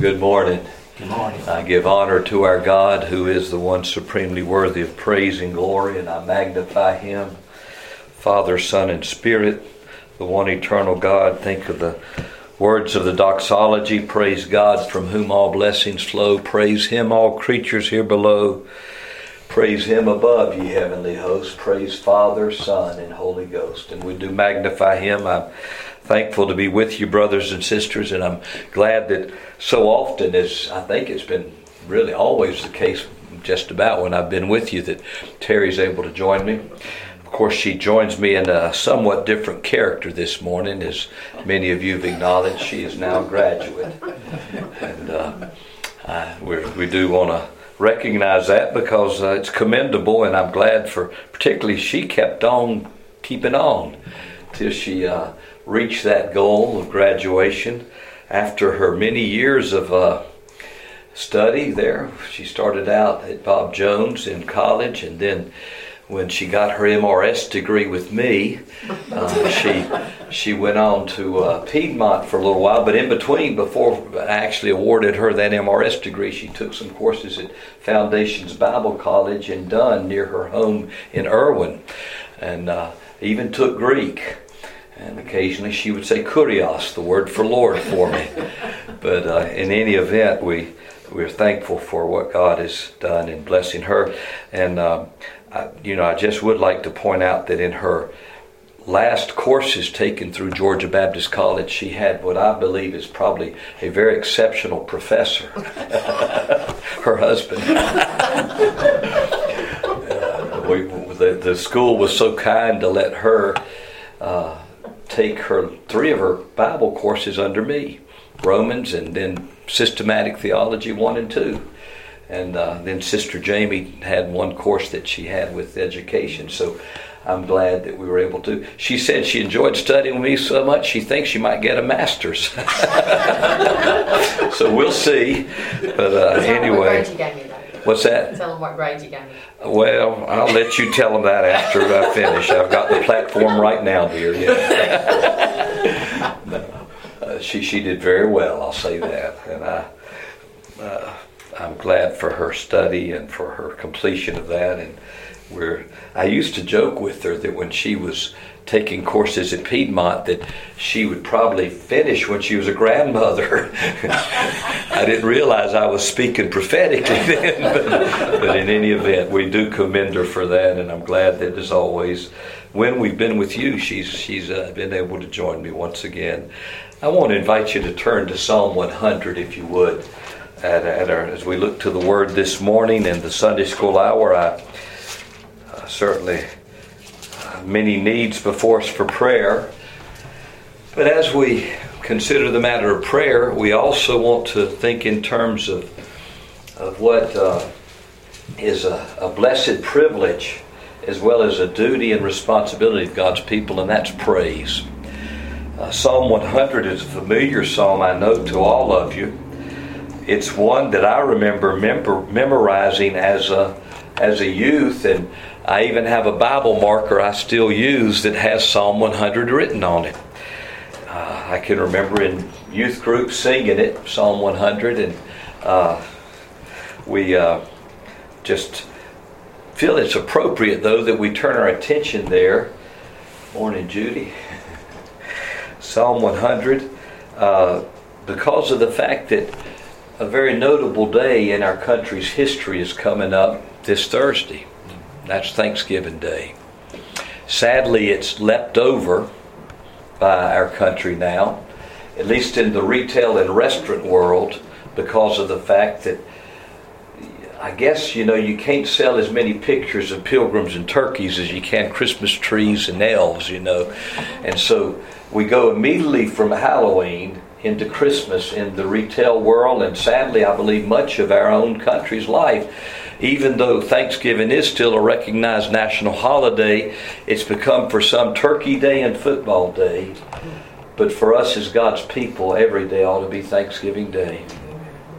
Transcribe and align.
Good 0.00 0.20
morning. 0.20 0.64
Good 0.96 1.08
morning. 1.08 1.42
I 1.48 1.62
give 1.62 1.84
honor 1.84 2.22
to 2.22 2.44
our 2.44 2.60
God 2.60 3.08
who 3.08 3.26
is 3.26 3.50
the 3.50 3.58
one 3.58 3.82
supremely 3.82 4.44
worthy 4.44 4.82
of 4.82 4.96
praise 4.96 5.40
and 5.40 5.52
glory, 5.52 5.98
and 5.98 6.08
I 6.08 6.24
magnify 6.24 6.98
him, 6.98 7.30
Father, 8.12 8.60
Son, 8.60 8.90
and 8.90 9.04
Spirit, 9.04 9.60
the 10.18 10.24
one 10.24 10.48
eternal 10.48 10.94
God. 10.94 11.40
Think 11.40 11.68
of 11.68 11.80
the 11.80 11.98
words 12.60 12.94
of 12.94 13.06
the 13.06 13.12
doxology 13.12 13.98
Praise 13.98 14.44
God 14.44 14.88
from 14.88 15.08
whom 15.08 15.32
all 15.32 15.50
blessings 15.50 16.04
flow. 16.04 16.38
Praise 16.38 16.86
him, 16.86 17.10
all 17.10 17.36
creatures 17.36 17.88
here 17.88 18.04
below. 18.04 18.64
Praise 19.48 19.86
him 19.86 20.06
above, 20.06 20.56
ye 20.56 20.68
heavenly 20.68 21.16
hosts. 21.16 21.56
Praise 21.58 21.98
Father, 21.98 22.52
Son, 22.52 23.00
and 23.00 23.14
Holy 23.14 23.46
Ghost. 23.46 23.90
And 23.90 24.04
we 24.04 24.14
do 24.14 24.30
magnify 24.30 25.00
him. 25.00 25.26
I'm 25.26 25.50
thankful 26.08 26.48
to 26.48 26.54
be 26.54 26.68
with 26.68 26.98
you, 26.98 27.06
brothers 27.06 27.52
and 27.52 27.62
sisters, 27.62 28.12
and 28.12 28.24
I'm 28.24 28.40
glad 28.72 29.10
that 29.10 29.30
so 29.58 29.88
often, 29.88 30.34
as 30.34 30.70
I 30.72 30.80
think 30.80 31.10
it's 31.10 31.22
been 31.22 31.52
really 31.86 32.14
always 32.14 32.62
the 32.62 32.70
case, 32.70 33.06
just 33.42 33.70
about 33.70 34.00
when 34.00 34.14
I've 34.14 34.30
been 34.30 34.48
with 34.48 34.72
you, 34.72 34.80
that 34.82 35.02
Terry's 35.38 35.78
able 35.78 36.02
to 36.04 36.10
join 36.10 36.46
me. 36.46 36.54
Of 36.54 37.26
course, 37.26 37.52
she 37.52 37.74
joins 37.74 38.18
me 38.18 38.36
in 38.36 38.48
a 38.48 38.72
somewhat 38.72 39.26
different 39.26 39.62
character 39.62 40.10
this 40.10 40.40
morning, 40.40 40.82
as 40.82 41.08
many 41.44 41.70
of 41.72 41.82
you 41.82 41.96
have 41.96 42.06
acknowledged. 42.06 42.62
She 42.62 42.84
is 42.84 42.98
now 42.98 43.22
a 43.22 43.28
graduate, 43.28 43.94
and 44.80 45.10
uh, 45.10 45.50
I, 46.06 46.38
we 46.40 46.86
do 46.86 47.10
want 47.10 47.30
to 47.30 47.46
recognize 47.78 48.46
that 48.46 48.72
because 48.72 49.20
uh, 49.20 49.32
it's 49.32 49.50
commendable, 49.50 50.24
and 50.24 50.34
I'm 50.34 50.52
glad 50.52 50.88
for 50.88 51.12
particularly 51.32 51.78
she 51.78 52.08
kept 52.08 52.44
on 52.44 52.90
keeping 53.22 53.54
on 53.54 53.98
till 54.54 54.70
she 54.70 55.06
uh, 55.06 55.32
reached 55.68 56.02
that 56.04 56.32
goal 56.32 56.80
of 56.80 56.88
graduation 56.88 57.86
after 58.30 58.78
her 58.78 58.96
many 58.96 59.24
years 59.24 59.72
of 59.72 59.92
uh, 59.92 60.22
study 61.14 61.70
there. 61.70 62.10
She 62.30 62.44
started 62.44 62.88
out 62.88 63.24
at 63.24 63.44
Bob 63.44 63.74
Jones 63.74 64.26
in 64.26 64.44
college, 64.44 65.02
and 65.02 65.18
then 65.18 65.52
when 66.06 66.30
she 66.30 66.46
got 66.46 66.78
her 66.78 66.84
MRS 66.84 67.50
degree 67.50 67.86
with 67.86 68.10
me, 68.12 68.60
uh, 69.12 69.48
she 69.50 69.86
she 70.30 70.54
went 70.54 70.78
on 70.78 71.06
to 71.06 71.38
uh, 71.40 71.66
Piedmont 71.66 72.26
for 72.26 72.38
a 72.38 72.42
little 72.42 72.62
while. 72.62 72.82
But 72.82 72.96
in 72.96 73.10
between, 73.10 73.54
before 73.54 74.08
I 74.18 74.26
actually 74.26 74.70
awarded 74.70 75.16
her 75.16 75.34
that 75.34 75.52
MRS 75.52 76.02
degree, 76.02 76.32
she 76.32 76.48
took 76.48 76.72
some 76.72 76.90
courses 76.90 77.38
at 77.38 77.54
Foundations 77.80 78.54
Bible 78.54 78.94
College 78.94 79.50
in 79.50 79.68
Dunn, 79.68 80.08
near 80.08 80.26
her 80.26 80.48
home 80.48 80.88
in 81.12 81.26
Erwin, 81.26 81.82
and 82.40 82.70
uh, 82.70 82.92
even 83.20 83.52
took 83.52 83.76
Greek. 83.76 84.38
And 84.98 85.18
occasionally 85.18 85.72
she 85.72 85.90
would 85.90 86.04
say 86.04 86.24
kurios, 86.24 86.94
the 86.94 87.00
word 87.00 87.30
for 87.30 87.44
Lord, 87.44 87.80
for 87.80 88.10
me. 88.10 88.28
but 89.00 89.26
uh, 89.26 89.48
in 89.50 89.70
any 89.70 89.94
event, 89.94 90.42
we 90.42 90.74
we're 91.12 91.28
thankful 91.28 91.78
for 91.78 92.06
what 92.06 92.32
God 92.32 92.58
has 92.58 92.92
done 93.00 93.28
in 93.28 93.42
blessing 93.42 93.82
her. 93.82 94.14
And 94.52 94.78
uh, 94.78 95.06
I, 95.50 95.68
you 95.82 95.96
know, 95.96 96.04
I 96.04 96.14
just 96.14 96.42
would 96.42 96.58
like 96.58 96.82
to 96.82 96.90
point 96.90 97.22
out 97.22 97.46
that 97.46 97.60
in 97.60 97.72
her 97.72 98.10
last 98.86 99.34
courses 99.36 99.90
taken 99.90 100.32
through 100.32 100.50
Georgia 100.50 100.88
Baptist 100.88 101.30
College, 101.30 101.70
she 101.70 101.90
had 101.90 102.22
what 102.22 102.36
I 102.36 102.58
believe 102.58 102.94
is 102.94 103.06
probably 103.06 103.54
a 103.80 103.88
very 103.88 104.18
exceptional 104.18 104.80
professor, 104.80 105.46
her 107.02 107.16
husband. 107.16 107.62
uh, 107.64 107.76
we, 110.68 110.82
the, 111.14 111.38
the 111.42 111.56
school 111.56 111.96
was 111.98 112.16
so 112.16 112.34
kind 112.36 112.80
to 112.80 112.88
let 112.88 113.14
her. 113.14 113.54
Uh, 114.20 114.58
take 115.08 115.38
her 115.40 115.70
three 115.88 116.10
of 116.10 116.18
her 116.18 116.34
Bible 116.34 116.92
courses 116.92 117.38
under 117.38 117.62
me 117.62 118.00
Romans 118.42 118.94
and 118.94 119.14
then 119.14 119.48
systematic 119.66 120.38
theology 120.38 120.92
1 120.92 121.16
and 121.16 121.30
2. 121.30 121.60
And 122.28 122.56
uh, 122.56 122.80
then 122.82 123.00
Sister 123.00 123.38
Jamie 123.38 123.92
had 124.02 124.30
one 124.30 124.54
course 124.54 124.90
that 124.90 125.08
she 125.08 125.26
had 125.26 125.54
with 125.54 125.78
education. 125.78 126.48
So 126.48 126.80
I'm 127.24 127.46
glad 127.46 127.84
that 127.84 127.98
we 127.98 128.06
were 128.06 128.18
able 128.18 128.40
to. 128.40 128.66
She 128.76 128.98
said 128.98 129.26
she 129.26 129.42
enjoyed 129.42 129.76
studying 129.76 130.20
with 130.20 130.30
me 130.30 130.36
so 130.36 130.64
much 130.64 130.86
she 130.86 131.00
thinks 131.00 131.30
she 131.30 131.38
might 131.38 131.62
get 131.62 131.78
a 131.78 131.82
master's. 131.82 132.48
so 134.56 134.74
we'll 134.74 134.92
see. 134.92 135.48
But 135.80 136.14
uh, 136.14 136.40
anyway. 136.44 137.04
What's 137.84 138.02
that? 138.04 138.36
Tell 138.36 138.50
them 138.50 138.60
what 138.60 138.76
grade 138.76 139.02
you 139.02 139.10
got 139.10 139.28
me. 139.28 139.34
Well, 139.64 140.24
I'll 140.28 140.52
let 140.52 140.78
you 140.78 140.92
tell 140.92 141.12
them 141.12 141.22
that 141.22 141.44
after 141.44 141.80
I 141.82 142.10
finish. 142.14 142.50
I've 142.50 142.70
got 142.70 142.90
the 142.90 143.00
platform 143.04 143.60
right 143.60 143.82
now, 143.82 144.08
dear. 144.08 144.34
Yeah. 144.34 146.36
uh, 147.20 147.38
she 147.40 147.62
she 147.62 147.82
did 147.82 148.00
very 148.00 148.26
well. 148.26 148.62
I'll 148.62 148.72
say 148.72 148.98
that, 148.98 149.36
and 149.48 149.64
I. 149.64 149.86
Uh, 150.80 151.14
I'm 151.58 151.76
glad 151.76 152.16
for 152.16 152.34
her 152.34 152.52
study 152.52 153.12
and 153.12 153.30
for 153.30 153.50
her 153.50 153.70
completion 153.70 154.36
of 154.36 154.46
that. 154.48 154.78
And 154.78 154.96
we're, 155.50 155.86
I 156.14 156.24
used 156.24 156.54
to 156.54 156.62
joke 156.62 157.00
with 157.00 157.22
her 157.24 157.36
that 157.36 157.54
when 157.54 157.70
she 157.70 157.96
was 157.96 158.34
taking 158.68 159.02
courses 159.02 159.54
at 159.54 159.64
Piedmont 159.64 160.26
that 160.26 160.42
she 160.76 161.06
would 161.06 161.24
probably 161.24 161.70
finish 161.70 162.28
when 162.28 162.42
she 162.42 162.54
was 162.54 162.68
a 162.68 162.72
grandmother. 162.72 163.70
I 163.74 165.04
didn't 165.06 165.26
realize 165.26 165.74
I 165.74 165.86
was 165.86 166.06
speaking 166.06 166.50
prophetically 166.50 167.16
then, 167.34 167.62
but, 167.62 168.40
but, 168.40 168.56
in 168.56 168.68
any 168.68 168.90
event, 168.90 169.30
we 169.30 169.48
do 169.48 169.70
commend 169.70 170.14
her 170.14 170.24
for 170.24 170.46
that, 170.46 170.76
and 170.76 170.92
I'm 170.92 171.00
glad 171.00 171.38
that 171.38 171.56
as 171.56 171.72
always, 171.72 172.28
when 172.72 173.00
we've 173.00 173.16
been 173.16 173.38
with 173.38 173.56
you, 173.56 173.78
she's 173.78 174.06
she's 174.06 174.50
uh, 174.50 174.70
been 174.74 174.92
able 174.92 175.18
to 175.18 175.26
join 175.26 175.62
me 175.62 175.70
once 175.70 176.04
again. 176.04 176.50
I 177.00 177.08
want 177.08 177.30
to 177.30 177.38
invite 177.38 177.74
you 177.74 177.80
to 177.82 177.94
turn 177.94 178.26
to 178.26 178.36
Psalm 178.36 178.76
100, 178.76 179.38
if 179.38 179.56
you 179.56 179.64
would, 179.66 180.04
at, 180.58 180.84
at 180.84 181.10
our, 181.10 181.24
as 181.24 181.46
we 181.46 181.56
look 181.56 181.80
to 181.80 181.90
the 181.90 181.98
Word 181.98 182.30
this 182.30 182.60
morning 182.60 183.06
in 183.06 183.22
the 183.22 183.30
Sunday 183.30 183.64
school 183.64 183.98
hour. 183.98 184.34
I 184.34 184.62
uh, 185.72 185.86
certainly 185.86 186.44
many 187.66 188.00
needs 188.00 188.42
before 188.42 188.80
us 188.80 188.88
for 188.88 189.04
prayer. 189.04 189.70
But 190.94 191.06
as 191.06 191.34
we 191.34 191.72
consider 192.02 192.50
the 192.50 192.60
matter 192.60 192.96
of 192.96 193.04
prayer, 193.04 193.52
we 193.52 193.72
also 193.72 194.20
want 194.20 194.48
to 194.48 194.66
think 194.66 195.06
in 195.06 195.22
terms 195.22 195.68
of, 195.68 195.84
of 196.78 197.00
what 197.00 197.36
uh, 197.36 197.68
is 198.58 198.84
a, 198.84 199.16
a 199.20 199.28
blessed 199.28 199.82
privilege 199.82 200.62
as 201.06 201.20
well 201.20 201.42
as 201.42 201.58
a 201.58 201.66
duty 201.66 202.12
and 202.12 202.22
responsibility 202.22 203.06
of 203.06 203.14
God's 203.14 203.40
people, 203.40 203.80
and 203.80 203.88
that's 203.88 204.10
praise. 204.10 204.84
Uh, 205.78 205.90
psalm 205.90 206.28
100 206.28 206.84
is 206.86 207.02
a 207.02 207.04
familiar 207.06 207.64
psalm, 207.64 208.02
I 208.02 208.18
know, 208.18 208.44
to 208.44 208.58
all 208.58 208.92
of 208.92 209.16
you. 209.16 209.38
It's 210.26 210.54
one 210.54 210.90
that 210.90 211.04
I 211.04 211.20
remember 211.20 211.76
memorizing 212.26 213.16
as 213.16 213.48
a, 213.48 213.80
as 214.16 214.40
a 214.40 214.46
youth, 214.46 215.06
and 215.06 215.30
I 215.68 215.84
even 215.84 216.06
have 216.06 216.24
a 216.24 216.32
Bible 216.32 216.80
marker 216.80 217.20
I 217.20 217.32
still 217.32 217.70
use 217.70 218.22
that 218.22 218.34
has 218.34 218.66
Psalm 218.66 219.00
100 219.00 219.50
written 219.50 219.84
on 219.84 220.06
it. 220.06 220.16
Uh, 221.06 221.44
I 221.46 221.58
can 221.58 221.78
remember 221.78 222.22
in 222.22 222.48
youth 222.72 223.02
group 223.02 223.30
singing 223.30 223.78
it, 223.78 224.08
Psalm 224.08 224.40
100, 224.40 224.98
and 224.98 225.14
uh, 225.62 226.02
we 227.06 227.36
uh, 227.36 227.60
just 228.44 228.86
feel 229.74 229.98
it's 229.98 230.14
appropriate, 230.14 230.82
though, 230.82 231.04
that 231.04 231.18
we 231.18 231.34
turn 231.34 231.54
our 231.56 231.68
attention 231.68 232.24
there. 232.30 232.72
Morning, 233.52 233.88
Judy. 233.88 234.32
Psalm 235.80 236.22
100, 236.22 236.88
uh, 237.36 237.84
because 238.24 238.70
of 238.70 238.80
the 238.80 238.90
fact 238.90 239.28
that 239.28 239.54
a 240.18 240.26
very 240.26 240.58
notable 240.58 241.12
day 241.12 241.50
in 241.50 241.62
our 241.62 241.76
country's 241.76 242.30
history 242.30 242.80
is 242.80 242.94
coming 242.94 243.34
up 243.34 243.82
this 243.82 244.08
Thursday. 244.08 244.64
That's 245.28 245.52
Thanksgiving 245.52 246.18
Day. 246.18 246.54
Sadly, 247.46 248.08
it's 248.08 248.40
leapt 248.40 248.78
over 248.78 249.28
by 250.18 250.56
our 250.56 250.70
country 250.70 251.14
now, 251.14 251.62
at 252.18 252.26
least 252.26 252.56
in 252.56 252.72
the 252.72 252.82
retail 252.82 253.36
and 253.36 253.50
restaurant 253.50 254.06
world, 254.06 254.62
because 254.96 255.38
of 255.38 255.48
the 255.48 255.58
fact 255.58 256.04
that 256.04 256.18
I 257.60 257.72
guess 257.72 258.16
you 258.16 258.24
know 258.24 258.36
you 258.36 258.56
can't 258.56 258.86
sell 258.86 259.18
as 259.18 259.30
many 259.30 259.52
pictures 259.52 260.12
of 260.12 260.24
pilgrims 260.24 260.74
and 260.74 260.88
turkeys 260.88 261.38
as 261.38 261.52
you 261.52 261.60
can 261.60 261.90
Christmas 261.90 262.32
trees 262.32 262.88
and 262.88 263.02
elves, 263.02 263.50
you 263.50 263.60
know, 263.60 263.92
and 264.44 264.58
so 264.58 264.98
we 265.30 265.44
go 265.44 265.70
immediately 265.70 266.26
from 266.26 266.52
Halloween 266.52 267.42
into 267.62 267.84
Christmas 267.84 268.54
in 268.54 268.76
the 268.76 268.86
retail 268.86 269.38
world, 269.38 269.82
and 269.82 269.94
sadly, 269.94 270.42
I 270.46 270.56
believe 270.56 270.88
much 270.88 271.18
of 271.18 271.30
our 271.30 271.50
own 271.50 271.78
country's 271.78 272.28
life 272.28 272.72
even 273.20 273.56
though 273.56 273.80
Thanksgiving 273.80 274.50
is 274.50 274.70
still 274.70 274.94
a 274.94 275.00
recognized 275.00 275.72
national 275.72 276.12
holiday, 276.12 276.94
it's 277.26 277.42
become 277.42 277.90
for 277.90 278.00
some 278.00 278.34
Turkey 278.34 278.78
Day 278.78 279.02
and 279.02 279.16
Football 279.16 279.72
Day. 279.72 280.14
But 280.96 281.12
for 281.12 281.34
us 281.34 281.56
as 281.56 281.68
God's 281.68 282.02
people, 282.02 282.54
every 282.54 282.88
day 282.88 283.04
ought 283.04 283.20
to 283.20 283.28
be 283.28 283.42
Thanksgiving 283.42 284.10
Day. 284.10 284.44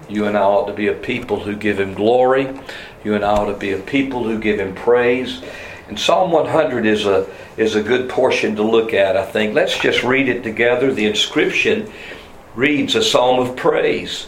You 0.08 0.26
and 0.26 0.38
I 0.38 0.42
ought 0.42 0.68
to 0.68 0.74
be 0.74 0.88
a 0.88 0.94
people 0.94 1.40
who 1.40 1.56
give 1.56 1.80
Him 1.80 1.94
glory. 1.94 2.60
You 3.04 3.16
and 3.16 3.24
I 3.24 3.32
ought 3.32 3.52
to 3.52 3.58
be 3.58 3.74
a 3.74 3.80
people 3.80 4.24
who 4.24 4.40
give 4.40 4.60
Him 4.60 4.76
praise. 4.76 5.42
And 5.88 6.00
Psalm 6.00 6.32
100 6.32 6.86
is 6.86 7.06
a, 7.06 7.28
is 7.58 7.76
a 7.76 7.84
good 7.84 8.10
portion 8.10 8.56
to 8.56 8.64
look 8.64 8.94
at, 8.94 9.18
I 9.18 9.26
think. 9.26 9.54
Let's 9.56 9.78
just 9.78 10.04
read 10.04 10.30
it 10.30 10.44
together. 10.44 10.94
The 10.94 11.06
inscription 11.06 11.92
reads 12.56 12.96
a 12.96 13.04
psalm 13.04 13.40
of 13.40 13.56
praise. 13.56 14.28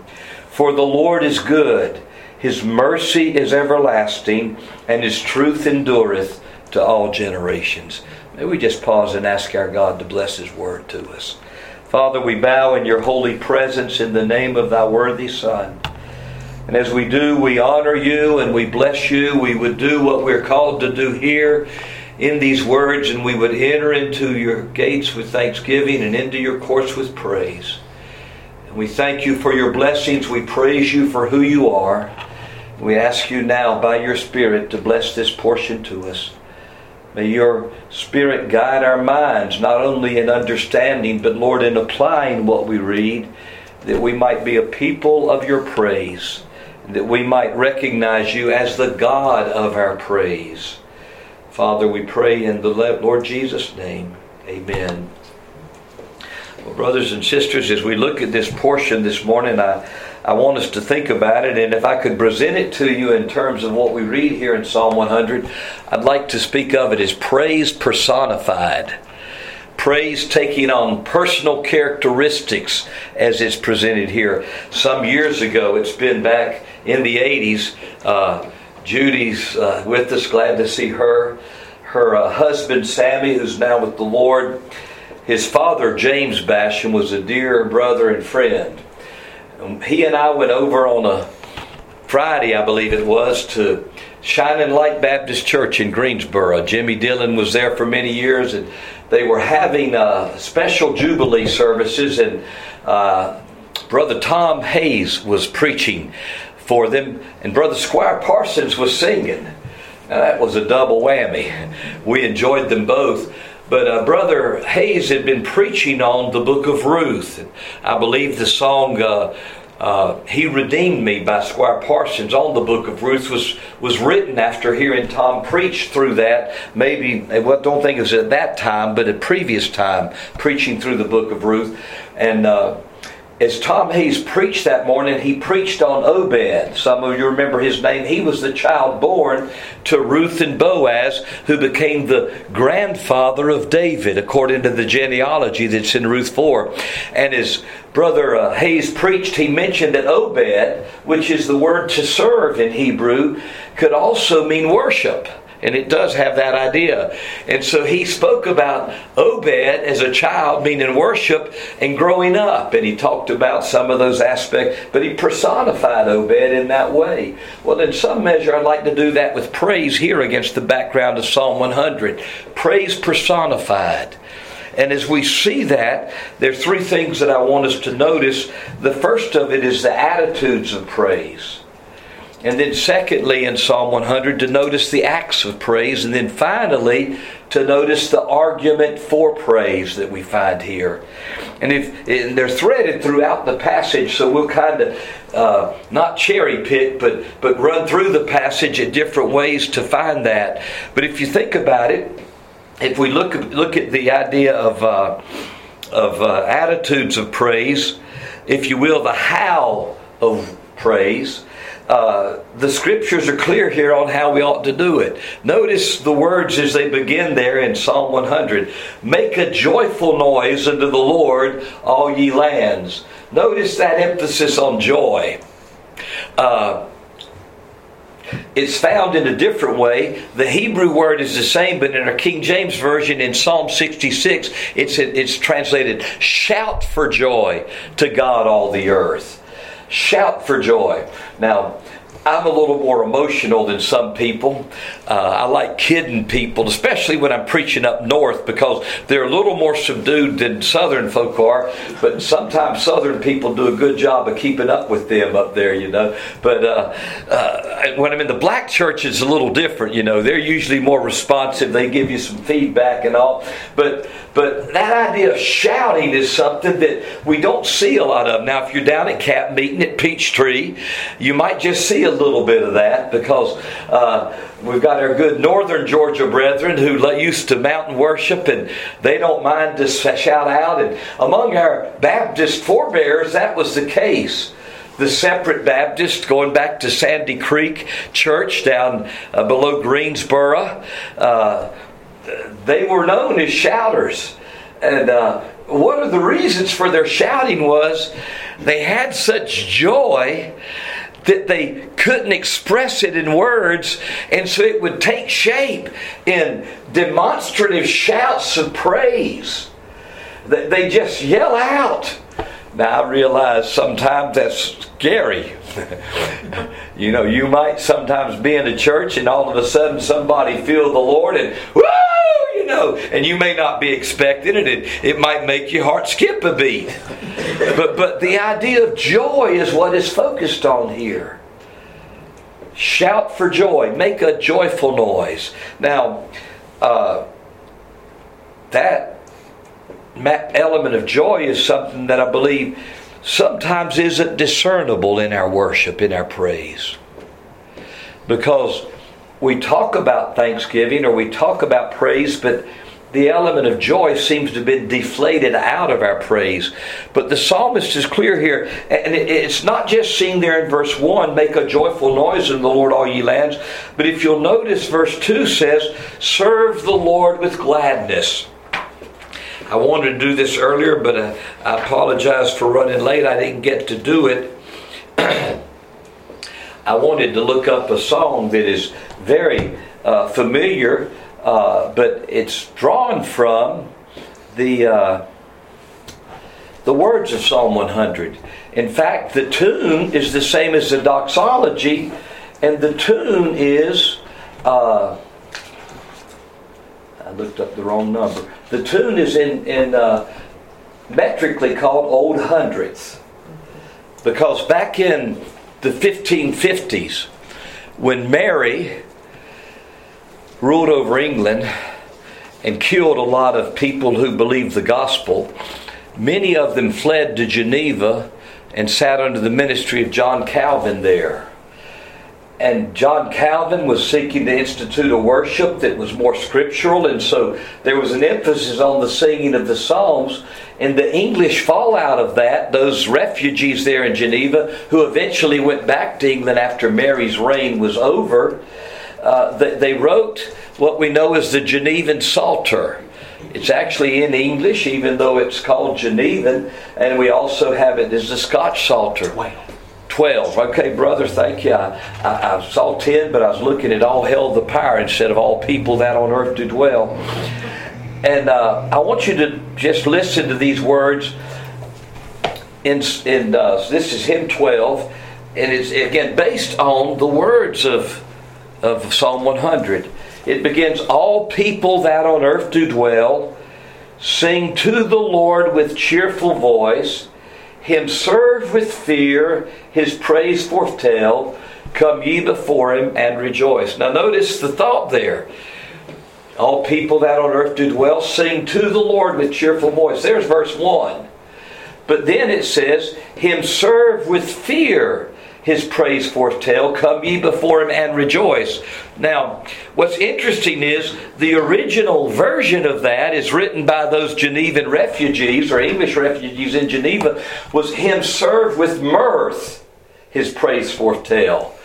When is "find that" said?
199.83-200.63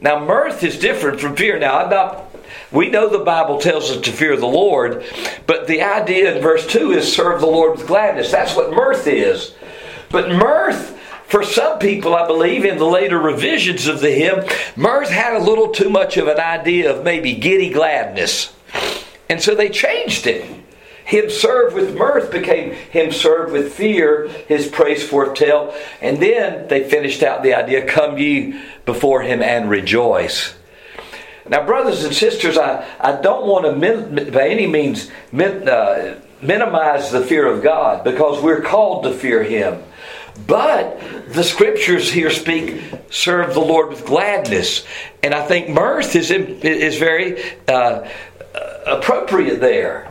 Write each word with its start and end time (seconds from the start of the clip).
Now, 0.00 0.24
mirth 0.24 0.62
is 0.62 0.78
different 0.78 1.20
from 1.20 1.36
fear. 1.36 1.58
Now, 1.58 1.78
I'm 1.78 1.90
not 1.90 2.30
we 2.74 2.90
know 2.90 3.08
the 3.08 3.24
Bible 3.24 3.58
tells 3.58 3.90
us 3.90 4.00
to 4.02 4.12
fear 4.12 4.36
the 4.36 4.46
Lord, 4.46 5.04
but 5.46 5.66
the 5.66 5.82
idea 5.82 6.34
in 6.34 6.42
verse 6.42 6.66
2 6.66 6.92
is 6.92 7.10
serve 7.10 7.40
the 7.40 7.46
Lord 7.46 7.78
with 7.78 7.86
gladness. 7.86 8.32
That's 8.32 8.56
what 8.56 8.72
mirth 8.72 9.06
is. 9.06 9.54
But 10.10 10.30
mirth 10.30 10.98
for 11.26 11.42
some 11.42 11.78
people, 11.78 12.14
I 12.14 12.26
believe, 12.26 12.64
in 12.64 12.78
the 12.78 12.84
later 12.84 13.18
revisions 13.18 13.86
of 13.86 14.00
the 14.00 14.10
hymn, 14.10 14.44
mirth 14.76 15.10
had 15.10 15.34
a 15.34 15.42
little 15.42 15.70
too 15.70 15.90
much 15.90 16.16
of 16.16 16.28
an 16.28 16.38
idea 16.38 16.94
of 16.94 17.04
maybe 17.04 17.34
giddy 17.34 17.70
gladness. 17.70 18.52
And 19.28 19.42
so 19.42 19.54
they 19.54 19.68
changed 19.68 20.26
it. 20.26 20.44
him 21.04 21.30
served 21.30 21.74
with 21.74 21.96
mirth 21.96 22.30
became 22.30 22.72
him 22.72 23.10
served 23.10 23.52
with 23.52 23.74
fear, 23.74 24.28
his 24.48 24.68
praise 24.68 25.06
forth 25.06 25.34
tell. 25.34 25.74
And 26.00 26.18
then 26.18 26.68
they 26.68 26.88
finished 26.88 27.22
out 27.22 27.42
the 27.42 27.54
idea, 27.54 27.86
come 27.86 28.18
ye 28.18 28.60
before 28.84 29.22
him 29.22 29.42
and 29.42 29.68
rejoice. 29.70 30.54
Now, 31.46 31.66
brothers 31.66 32.04
and 32.04 32.14
sisters, 32.14 32.56
I, 32.56 32.86
I 32.98 33.20
don't 33.20 33.46
want 33.46 33.66
to 33.66 33.76
min, 33.76 34.32
by 34.32 34.48
any 34.48 34.66
means 34.66 35.10
min, 35.30 35.68
uh, 35.68 36.20
minimize 36.40 37.10
the 37.10 37.22
fear 37.22 37.46
of 37.46 37.62
God 37.62 38.02
because 38.02 38.42
we're 38.42 38.62
called 38.62 39.04
to 39.04 39.12
fear 39.12 39.42
him. 39.42 39.82
But 40.46 41.00
the 41.32 41.44
scriptures 41.44 42.10
here 42.10 42.30
speak, 42.30 42.82
serve 43.10 43.54
the 43.54 43.60
Lord 43.60 43.88
with 43.88 44.04
gladness. 44.04 44.84
And 45.22 45.34
I 45.34 45.46
think 45.46 45.68
mirth 45.68 46.16
is, 46.16 46.30
is 46.30 46.98
very 46.98 47.42
uh, 47.68 48.08
appropriate 48.86 49.60
there 49.60 50.10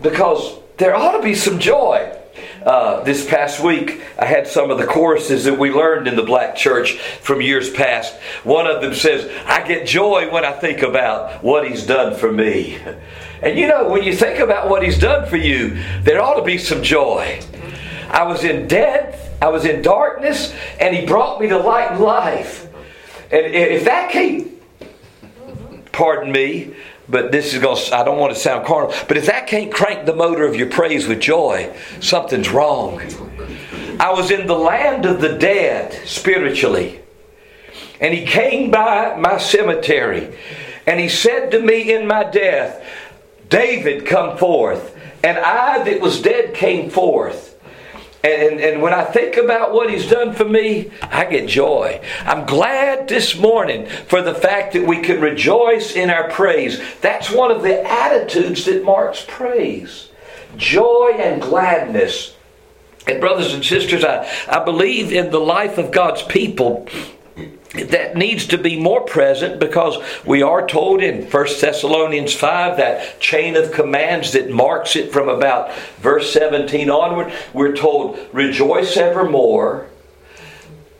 because 0.00 0.58
there 0.78 0.94
ought 0.94 1.16
to 1.16 1.22
be 1.22 1.34
some 1.34 1.58
joy. 1.58 2.18
Uh, 2.64 3.02
this 3.02 3.28
past 3.28 3.60
week, 3.60 4.00
I 4.18 4.24
had 4.24 4.46
some 4.46 4.70
of 4.70 4.78
the 4.78 4.86
choruses 4.86 5.44
that 5.44 5.58
we 5.58 5.70
learned 5.70 6.06
in 6.06 6.14
the 6.14 6.22
black 6.22 6.54
church 6.54 6.98
from 7.20 7.40
years 7.40 7.68
past. 7.70 8.14
One 8.44 8.68
of 8.68 8.80
them 8.80 8.94
says, 8.94 9.30
I 9.46 9.66
get 9.66 9.86
joy 9.86 10.30
when 10.30 10.44
I 10.44 10.52
think 10.52 10.82
about 10.82 11.42
what 11.42 11.68
He's 11.68 11.84
done 11.84 12.16
for 12.16 12.32
me. 12.32 12.78
And 13.42 13.58
you 13.58 13.66
know, 13.66 13.88
when 13.88 14.04
you 14.04 14.14
think 14.14 14.38
about 14.38 14.70
what 14.70 14.84
He's 14.84 15.00
done 15.00 15.28
for 15.28 15.36
you, 15.36 15.82
there 16.02 16.22
ought 16.22 16.36
to 16.36 16.44
be 16.44 16.58
some 16.58 16.80
joy. 16.80 17.40
I 18.08 18.22
was 18.22 18.44
in 18.44 18.68
death, 18.68 19.31
I 19.42 19.48
was 19.48 19.64
in 19.64 19.82
darkness, 19.82 20.54
and 20.78 20.94
He 20.94 21.04
brought 21.04 21.40
me 21.40 21.48
to 21.48 21.58
light 21.58 21.90
and 21.90 22.00
life. 22.00 22.68
And 23.32 23.46
if 23.52 23.84
that 23.86 24.12
can't, 24.12 24.52
pardon 25.90 26.30
me, 26.30 26.74
but 27.08 27.32
this 27.32 27.52
is 27.52 27.60
going 27.60 27.76
to, 27.76 27.96
I 27.96 28.04
don't 28.04 28.18
want 28.18 28.32
to 28.32 28.38
sound 28.38 28.64
carnal, 28.64 28.94
but 29.08 29.16
if 29.16 29.26
that 29.26 29.48
can't 29.48 29.72
crank 29.72 30.06
the 30.06 30.14
motor 30.14 30.46
of 30.46 30.54
your 30.54 30.68
praise 30.68 31.08
with 31.08 31.20
joy, 31.20 31.74
something's 31.98 32.50
wrong. 32.50 33.00
I 33.98 34.12
was 34.12 34.30
in 34.30 34.46
the 34.46 34.54
land 34.54 35.06
of 35.06 35.20
the 35.20 35.36
dead 35.36 35.92
spiritually, 36.06 37.00
and 38.00 38.14
he 38.14 38.24
came 38.24 38.70
by 38.70 39.16
my 39.16 39.38
cemetery, 39.38 40.38
and 40.86 41.00
he 41.00 41.08
said 41.08 41.50
to 41.50 41.60
me 41.60 41.92
in 41.92 42.06
my 42.06 42.22
death, 42.22 42.86
David, 43.48 44.06
come 44.06 44.38
forth. 44.38 44.96
And 45.24 45.36
I 45.38 45.82
that 45.82 46.00
was 46.00 46.22
dead 46.22 46.54
came 46.54 46.90
forth. 46.90 47.51
And, 48.24 48.60
and, 48.60 48.80
when 48.80 48.92
I 48.92 49.02
think 49.02 49.36
about 49.36 49.72
what 49.72 49.90
he's 49.90 50.08
done 50.08 50.32
for 50.32 50.44
me, 50.44 50.92
I 51.02 51.24
get 51.24 51.48
joy. 51.48 52.00
I'm 52.20 52.46
glad 52.46 53.08
this 53.08 53.36
morning 53.36 53.86
for 53.86 54.22
the 54.22 54.34
fact 54.34 54.74
that 54.74 54.86
we 54.86 55.00
can 55.00 55.20
rejoice 55.20 55.96
in 55.96 56.08
our 56.08 56.30
praise. 56.30 56.80
That's 57.00 57.32
one 57.32 57.50
of 57.50 57.62
the 57.62 57.82
attitudes 57.84 58.64
that 58.66 58.84
marks 58.84 59.24
praise 59.26 60.08
joy 60.56 61.16
and 61.18 61.42
gladness. 61.42 62.36
And, 63.06 63.20
brothers 63.20 63.52
and 63.52 63.64
sisters, 63.64 64.04
I, 64.04 64.28
I 64.48 64.64
believe 64.64 65.12
in 65.12 65.30
the 65.32 65.40
life 65.40 65.76
of 65.76 65.90
God's 65.90 66.22
people 66.22 66.86
that 67.74 68.16
needs 68.16 68.46
to 68.46 68.58
be 68.58 68.78
more 68.78 69.00
present 69.00 69.58
because 69.58 69.96
we 70.26 70.42
are 70.42 70.66
told 70.66 71.02
in 71.02 71.30
1 71.30 71.46
Thessalonians 71.60 72.34
5 72.34 72.76
that 72.76 73.18
chain 73.18 73.56
of 73.56 73.72
commands 73.72 74.32
that 74.32 74.50
marks 74.50 74.94
it 74.94 75.12
from 75.12 75.28
about 75.28 75.74
verse 75.98 76.32
17 76.32 76.90
onward 76.90 77.32
we're 77.54 77.74
told 77.74 78.18
rejoice 78.32 78.96
evermore 78.96 79.88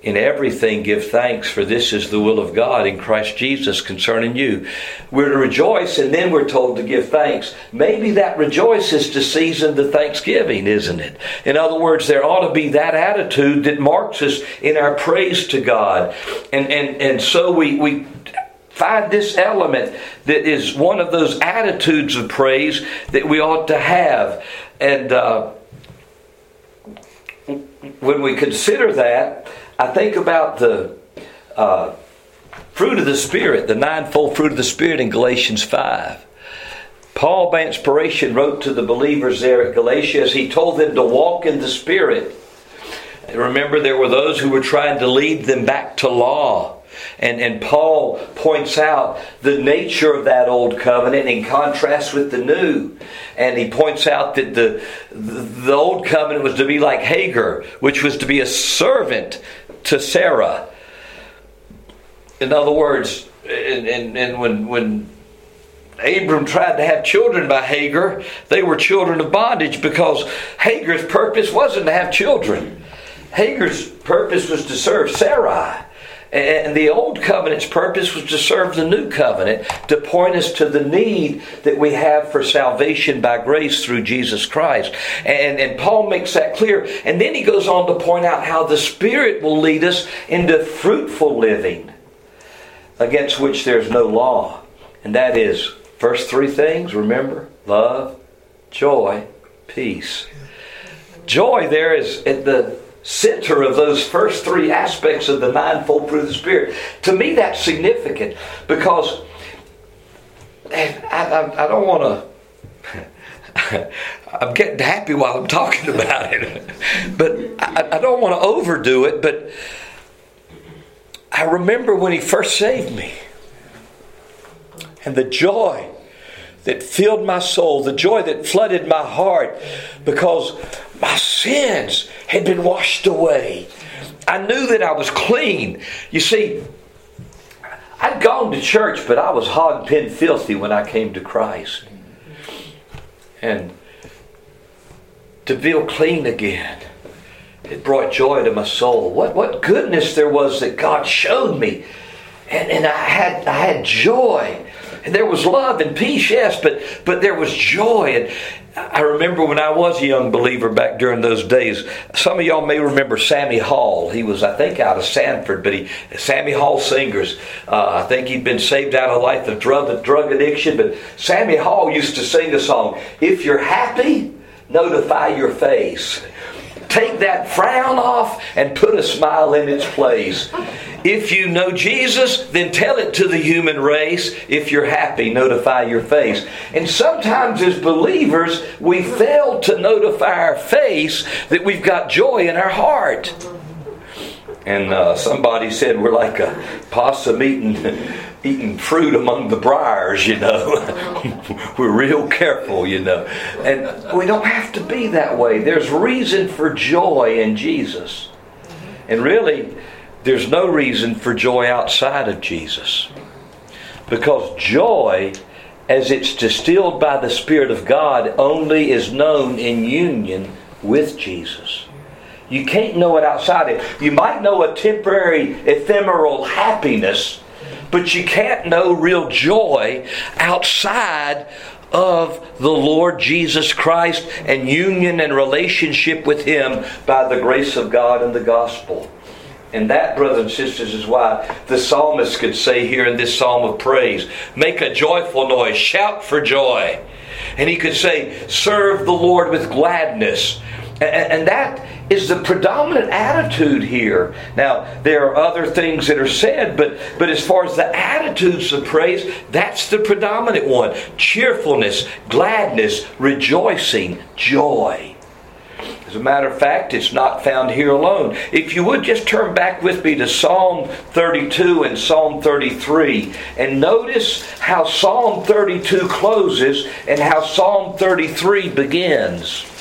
in 0.02 0.16
everything, 0.16 0.82
give 0.82 1.11
thanks, 1.11 1.49
for 1.49 1.64
this 1.64 1.92
is 1.92 2.11
the 2.11 2.18
will 2.18 2.40
of 2.40 2.54
God 2.54 2.87
in 2.88 2.99
Christ 2.99 3.37
Jesus 3.37 3.80
concerning 3.80 4.37
you. 4.37 4.66
We're 5.12 5.28
to 5.28 5.37
rejoice, 5.37 5.99
and 5.99 6.12
then 6.12 6.32
we're 6.32 6.49
told 6.49 6.76
to 6.78 6.82
give 6.82 7.09
thanks. 7.09 7.54
Maybe 7.73 8.11
that 8.12 8.37
rejoice 8.37 8.92
is 8.92 9.11
to 9.11 9.23
season 9.23 9.76
the 9.76 9.92
thanksgiving, 9.92 10.66
isn't 10.66 10.99
it? 10.99 11.21
In 11.44 11.56
other 11.56 11.78
words, 11.78 12.09
there 12.09 12.25
ought 12.25 12.49
to 12.49 12.52
be 12.52 12.71
that 12.71 12.97
attitude 12.97 13.64
that 13.64 13.78
marks 13.78 14.23
us 14.23 14.40
in 14.61 14.76
our 14.76 14.97
praise 14.97 15.47
to 15.49 15.61
God. 15.61 16.14
And, 16.52 16.66
and, 16.73 17.00
and 17.00 17.23
so 17.23 17.52
we, 17.52 17.78
we 17.78 18.06
find 18.71 19.12
this 19.12 19.38
element 19.38 19.94
that 20.25 20.49
is 20.49 20.75
one 20.75 20.99
of 20.99 21.12
those 21.12 21.38
attitudes 21.40 22.16
of 22.16 22.28
praise 22.28 22.85
that 23.12 23.28
we 23.28 23.40
ought 23.40 23.68
to 23.68 23.78
have. 23.78 24.44
And 24.80 25.12
uh, 25.12 25.52
when 28.00 28.23
we 28.23 28.35
consider 28.35 28.92
that, 28.94 29.49
I 29.79 29.88
think 29.88 30.17
about 30.17 30.59
the 30.59 30.97
uh, 31.57 31.95
fruit 32.73 32.99
of 32.99 33.07
the 33.07 33.17
Spirit, 33.17 33.69
the 33.69 33.75
ninefold 33.75 34.37
fruit 34.37 34.52
of 34.52 34.59
the 34.59 34.64
Spirit 34.64 35.00
in 35.00 35.11
Galatians 35.11 35.62
5. 35.62 36.26
Paul, 37.14 37.50
by 37.50 37.67
inspiration, 37.67 38.35
wrote 38.35 38.62
to 38.62 38.75
the 38.75 38.83
believers 38.83 39.41
there 39.41 39.62
at 39.67 39.75
Galatia 39.75 40.23
as 40.23 40.33
he 40.33 40.49
told 40.49 40.79
them 40.79 40.95
to 40.95 41.02
walk 41.02 41.47
in 41.47 41.61
the 41.61 41.69
Spirit. 41.69 42.35
Remember, 43.35 43.81
there 43.81 43.97
were 43.97 44.09
those 44.09 44.38
who 44.38 44.50
were 44.50 44.61
trying 44.61 44.99
to 44.99 45.07
lead 45.07 45.45
them 45.45 45.64
back 45.64 45.99
to 45.99 46.09
law. 46.09 46.83
And, 47.19 47.41
and 47.41 47.61
Paul 47.61 48.19
points 48.35 48.79
out 48.79 49.18
the 49.42 49.59
nature 49.59 50.12
of 50.12 50.25
that 50.25 50.49
old 50.49 50.79
covenant 50.79 51.29
in 51.29 51.44
contrast 51.44 52.14
with 52.14 52.31
the 52.31 52.38
new. 52.38 52.96
And 53.37 53.57
he 53.57 53.70
points 53.70 54.07
out 54.07 54.35
that 54.35 54.55
the, 54.55 54.85
the 55.11 55.73
old 55.73 56.07
covenant 56.07 56.44
was 56.44 56.55
to 56.57 56.66
be 56.66 56.79
like 56.79 57.01
Hagar, 57.01 57.62
which 57.81 58.03
was 58.03 58.18
to 58.18 58.27
be 58.27 58.40
a 58.40 58.46
servant 58.46 59.40
to 59.85 60.01
Sarah. 60.01 60.68
In 62.40 62.53
other 62.53 62.73
words, 62.73 63.29
and, 63.45 63.87
and, 63.87 64.16
and 64.16 64.40
when, 64.40 64.66
when 64.66 65.09
Abram 65.99 66.45
tried 66.45 66.77
to 66.77 66.85
have 66.85 67.05
children 67.05 67.49
by 67.49 67.62
Hagar, 67.62 68.23
they 68.49 68.62
were 68.62 68.77
children 68.77 69.21
of 69.21 69.31
bondage 69.31 69.81
because 69.81 70.29
Hagar's 70.59 71.05
purpose 71.05 71.53
wasn't 71.53 71.87
to 71.87 71.92
have 71.92 72.12
children. 72.12 72.83
Hagar's 73.33 73.88
purpose 73.88 74.51
was 74.51 74.66
to 74.66 74.75
serve 74.75 75.11
Sarai. 75.11 75.85
And 76.33 76.75
the 76.75 76.88
old 76.88 77.21
covenant's 77.21 77.66
purpose 77.66 78.14
was 78.14 78.25
to 78.31 78.38
serve 78.38 78.75
the 78.75 78.88
new 78.88 79.11
covenant, 79.11 79.68
to 79.88 79.99
point 79.99 80.35
us 80.35 80.51
to 80.55 80.68
the 80.68 80.83
need 80.83 81.42
that 81.64 81.77
we 81.77 81.92
have 81.92 82.33
for 82.33 82.42
salvation 82.42 83.21
by 83.21 83.45
grace 83.45 83.85
through 83.85 84.05
Jesus 84.05 84.47
Christ. 84.47 84.95
And, 85.27 85.61
and 85.61 85.79
Paul 85.79 86.09
makes 86.09 86.33
that 86.33 86.57
clear. 86.57 86.88
And 87.05 87.21
then 87.21 87.35
he 87.35 87.42
goes 87.42 87.68
on 87.68 87.87
to 87.87 88.03
point 88.03 88.25
out 88.25 88.47
how 88.47 88.64
the 88.64 88.79
Spirit 88.79 89.42
will 89.42 89.61
lead 89.61 89.85
us 89.85 90.09
into 90.27 90.64
fruitful 90.64 91.38
living 91.38 91.92
against 92.99 93.38
which 93.38 93.66
there's 93.66 93.90
no 93.90 94.07
law. 94.07 94.62
And 95.05 95.14
that 95.14 95.37
is, 95.37 95.66
first 95.99 96.31
three 96.31 96.49
things, 96.49 96.95
remember? 96.95 97.51
Love, 97.66 98.18
joy, 98.71 99.27
peace. 99.66 100.27
Joy 101.27 101.68
there 101.68 101.95
is 101.95 102.23
at 102.25 102.47
the 102.47 102.79
center 103.03 103.62
of 103.62 103.77
those 103.77 104.07
first 104.07 104.45
three 104.45 104.71
aspects 104.71 105.29
of 105.29 105.41
the 105.41 105.53
ninefold 105.53 106.09
fruit 106.09 106.21
of 106.21 106.29
the 106.29 106.35
Spirit. 106.35 106.75
To 107.03 107.12
me, 107.12 107.35
that's 107.35 107.62
significant 107.62 108.37
because 108.69 109.23
I, 110.71 111.03
I, 111.11 111.65
I 111.65 111.69
don't 111.69 111.87
want 111.87 112.03
to. 112.03 112.33
I'm 114.41 114.55
getting 114.55 114.79
happy 114.79 115.15
while 115.15 115.37
I'm 115.37 115.47
talking 115.47 115.91
about 115.95 116.33
it, 116.33 116.71
but 117.19 117.38
I, 117.59 117.97
I 117.97 117.99
don't 117.99 118.21
want 118.21 118.41
to 118.41 118.47
overdo 118.47 119.05
it. 119.05 119.21
But 119.21 119.51
I 121.31 121.45
remember 121.45 121.95
when 121.95 122.12
He 122.12 122.21
first 122.21 122.57
saved 122.57 122.95
me 122.95 123.12
and 125.05 125.15
the 125.15 125.25
joy 125.25 125.88
that 126.64 126.83
filled 126.83 127.27
my 127.27 127.38
soul, 127.38 127.83
the 127.83 127.92
joy 127.92 128.22
that 128.22 128.46
flooded 128.46 128.87
my 128.87 129.03
heart 129.03 129.57
because 130.05 130.57
my 131.01 131.16
sins 131.16 132.09
had 132.29 132.44
been 132.44 132.62
washed 132.62 133.07
away. 133.07 133.66
I 134.29 134.38
knew 134.38 134.68
that 134.68 134.83
I 134.83 134.92
was 134.92 135.11
clean. 135.11 135.83
You 136.11 136.20
see, 136.20 136.62
I'd 138.01 138.22
gone 138.22 138.53
to 138.53 138.61
church, 138.61 139.07
but 139.07 139.18
I 139.18 139.31
was 139.33 139.48
hog 139.48 139.87
pen 139.87 140.11
filthy 140.11 140.55
when 140.55 140.72
I 140.72 140.88
came 140.88 141.12
to 141.14 141.20
Christ. 141.20 141.85
And 143.40 143.72
to 145.46 145.59
feel 145.59 145.87
clean 145.87 146.27
again, 146.27 146.81
it 147.64 147.83
brought 147.83 148.12
joy 148.12 148.44
to 148.44 148.53
my 148.53 148.64
soul. 148.64 149.12
What, 149.12 149.35
what 149.35 149.62
goodness 149.62 150.14
there 150.14 150.29
was 150.29 150.61
that 150.61 150.77
God 150.77 151.07
showed 151.07 151.59
me. 151.59 151.85
And, 152.51 152.70
and 152.70 152.87
I, 152.87 152.90
had, 152.90 153.48
I 153.48 153.53
had 153.53 153.85
joy. 153.85 154.64
And 155.05 155.15
there 155.15 155.27
was 155.27 155.45
love 155.45 155.81
and 155.81 155.97
peace, 155.97 156.31
yes, 156.31 156.61
but, 156.61 156.81
but 157.05 157.21
there 157.21 157.35
was 157.35 157.53
joy. 157.53 158.11
And, 158.11 158.33
I 158.75 159.01
remember 159.01 159.45
when 159.45 159.59
I 159.59 159.71
was 159.71 160.01
a 160.01 160.07
young 160.07 160.31
believer 160.31 160.71
back 160.71 160.99
during 160.99 161.21
those 161.21 161.45
days. 161.45 161.85
Some 162.15 162.38
of 162.38 162.47
y'all 162.47 162.65
may 162.65 162.79
remember 162.79 163.19
Sammy 163.19 163.59
Hall. 163.59 164.09
He 164.09 164.23
was, 164.23 164.43
I 164.43 164.57
think, 164.57 164.81
out 164.81 164.97
of 164.97 165.05
Sanford, 165.05 165.62
but 165.62 165.75
he 165.75 165.91
Sammy 166.17 166.53
Hall 166.53 166.81
singers. 166.81 167.38
Uh, 167.69 168.03
I 168.03 168.09
think 168.09 168.29
he'd 168.29 168.45
been 168.45 168.59
saved 168.59 168.95
out 168.95 169.11
of 169.11 169.23
life 169.23 169.47
of 169.47 169.59
drug 169.59 170.03
drug 170.03 170.33
addiction. 170.33 170.79
But 170.79 170.97
Sammy 171.19 171.57
Hall 171.57 171.91
used 171.91 172.15
to 172.15 172.23
sing 172.23 172.55
a 172.55 172.61
song. 172.61 172.99
If 173.21 173.45
you're 173.45 173.62
happy, 173.62 174.33
notify 174.71 175.37
your 175.37 175.51
face. 175.51 176.25
Take 176.92 177.20
that 177.20 177.48
frown 177.48 177.98
off 177.98 178.42
and 178.55 178.76
put 178.76 178.94
a 178.94 179.02
smile 179.02 179.55
in 179.55 179.68
its 179.68 179.88
place. 179.94 180.52
If 181.05 181.33
you 181.33 181.48
know 181.48 181.72
Jesus, 181.72 182.46
then 182.50 182.70
tell 182.70 182.98
it 182.98 183.14
to 183.14 183.26
the 183.26 183.38
human 183.38 183.81
race. 183.81 184.37
If 184.48 184.70
you're 184.70 184.85
happy, 184.85 185.33
notify 185.33 185.85
your 185.85 186.02
face. 186.02 186.46
And 186.74 186.88
sometimes 186.88 187.62
as 187.62 187.78
believers, 187.81 188.62
we 188.78 189.02
fail 189.02 189.59
to 189.61 189.78
notify 189.78 190.48
our 190.48 190.57
face 190.57 191.26
that 191.48 191.64
we've 191.64 191.83
got 191.83 192.11
joy 192.11 192.48
in 192.48 192.57
our 192.57 192.68
heart. 192.68 193.35
And 194.64 194.92
uh, 194.92 195.16
somebody 195.16 195.70
said 195.70 196.00
we're 196.00 196.12
like 196.12 196.38
a 196.38 196.62
possum 196.90 197.42
eating, 197.42 197.74
eating 198.44 198.76
fruit 198.76 199.14
among 199.14 199.48
the 199.48 199.57
briars, 199.57 200.26
you 200.26 200.37
know. 200.37 200.85
we're 201.78 201.90
real 201.90 202.26
careful, 202.28 202.87
you 202.87 202.98
know. 202.98 203.24
And 203.62 204.16
we 204.16 204.26
don't 204.26 204.46
have 204.46 204.72
to 204.72 204.81
be 204.81 205.09
that 205.09 205.38
way. 205.38 205.61
There's 205.61 205.90
reason 205.90 206.48
for 206.48 206.72
joy 206.74 207.40
in 207.40 207.57
Jesus. 207.57 208.31
And 209.09 209.22
really, 209.22 209.76
there's 210.24 210.48
no 210.48 210.66
reason 210.66 211.14
for 211.14 211.35
joy 211.35 211.66
outside 211.66 212.28
of 212.28 212.40
Jesus. 212.40 213.09
Because 214.09 214.57
joy, 214.57 215.33
as 215.88 216.11
it's 216.11 216.35
distilled 216.35 217.00
by 217.00 217.18
the 217.18 217.31
Spirit 217.31 217.70
of 217.70 217.85
God, 217.85 218.35
only 218.38 218.90
is 218.90 219.12
known 219.12 219.59
in 219.59 219.85
union 219.85 220.52
with 220.83 221.16
Jesus. 221.16 221.87
You 222.48 222.66
can't 222.66 222.98
know 222.98 223.16
it 223.16 223.24
outside 223.24 223.70
it. 223.70 224.02
You 224.02 224.12
might 224.12 224.42
know 224.42 224.62
a 224.62 224.74
temporary, 224.74 225.52
ephemeral 225.62 226.44
happiness, 226.44 227.41
but 227.92 228.14
you 228.14 228.24
can't 228.24 228.66
know 228.66 228.92
real 228.92 229.28
joy 229.28 230.09
outside 230.38 231.46
of 231.92 232.59
the 232.59 232.70
Lord 232.70 233.20
Jesus 233.20 233.72
Christ 233.72 234.26
and 234.46 234.68
union 234.68 235.20
and 235.20 235.33
relationship 235.33 236.26
with 236.26 236.44
Him 236.44 236.85
by 237.07 237.28
the 237.28 237.40
grace 237.40 237.76
of 237.76 237.90
God 237.90 238.22
and 238.22 238.35
the 238.35 238.40
gospel. 238.40 239.09
And 239.74 239.88
that, 239.90 240.16
brothers 240.16 240.40
and 240.40 240.50
sisters, 240.50 240.92
is 240.94 241.07
why 241.07 241.55
the 241.66 241.78
psalmist 241.78 242.38
could 242.38 242.57
say 242.57 242.87
here 242.87 243.07
in 243.07 243.16
this 243.16 243.38
psalm 243.38 243.70
of 243.70 243.78
praise, 243.78 244.28
make 244.57 244.81
a 244.81 244.92
joyful 244.92 245.48
noise, 245.48 245.76
shout 245.76 246.24
for 246.24 246.40
joy. 246.40 246.98
And 247.57 247.68
he 247.68 247.76
could 247.76 247.94
say, 247.94 248.46
serve 248.48 249.07
the 249.07 249.12
Lord 249.12 249.50
with 249.50 249.70
gladness. 249.70 250.61
And 251.03 251.49
that 251.49 251.85
is 252.11 252.29
the 252.29 252.43
predominant 252.43 253.11
attitude 253.11 253.83
here. 253.83 254.35
Now, 254.57 255.03
there 255.03 255.27
are 255.27 255.37
other 255.37 255.67
things 255.67 256.07
that 256.07 256.19
are 256.19 256.29
said, 256.29 256.77
but, 256.77 256.99
but 257.19 257.31
as 257.31 257.45
far 257.45 257.65
as 257.65 257.77
the 257.77 257.97
attitudes 257.97 258.73
of 258.73 258.85
praise, 258.85 259.33
that's 259.51 259.88
the 259.88 259.99
predominant 259.99 260.67
one 260.67 260.95
cheerfulness, 261.17 262.07
gladness, 262.29 263.07
rejoicing, 263.19 264.19
joy. 264.37 265.17
As 266.07 266.17
a 266.17 266.21
matter 266.21 266.47
of 266.47 266.59
fact, 266.59 266.93
it's 266.93 267.15
not 267.15 267.43
found 267.43 267.71
here 267.71 267.91
alone. 267.91 268.37
If 268.53 268.77
you 268.77 268.85
would 268.85 269.03
just 269.03 269.27
turn 269.27 269.55
back 269.55 269.83
with 269.83 270.05
me 270.05 270.15
to 270.17 270.29
Psalm 270.29 270.87
32 270.88 271.85
and 271.85 271.99
Psalm 271.99 272.43
33 272.43 273.35
and 273.57 273.81
notice 273.81 274.49
how 274.59 274.85
Psalm 274.85 275.43
32 275.45 276.09
closes 276.09 276.87
and 277.09 277.19
how 277.19 277.43
Psalm 277.43 277.97
33 277.97 278.69
begins. 278.69 279.71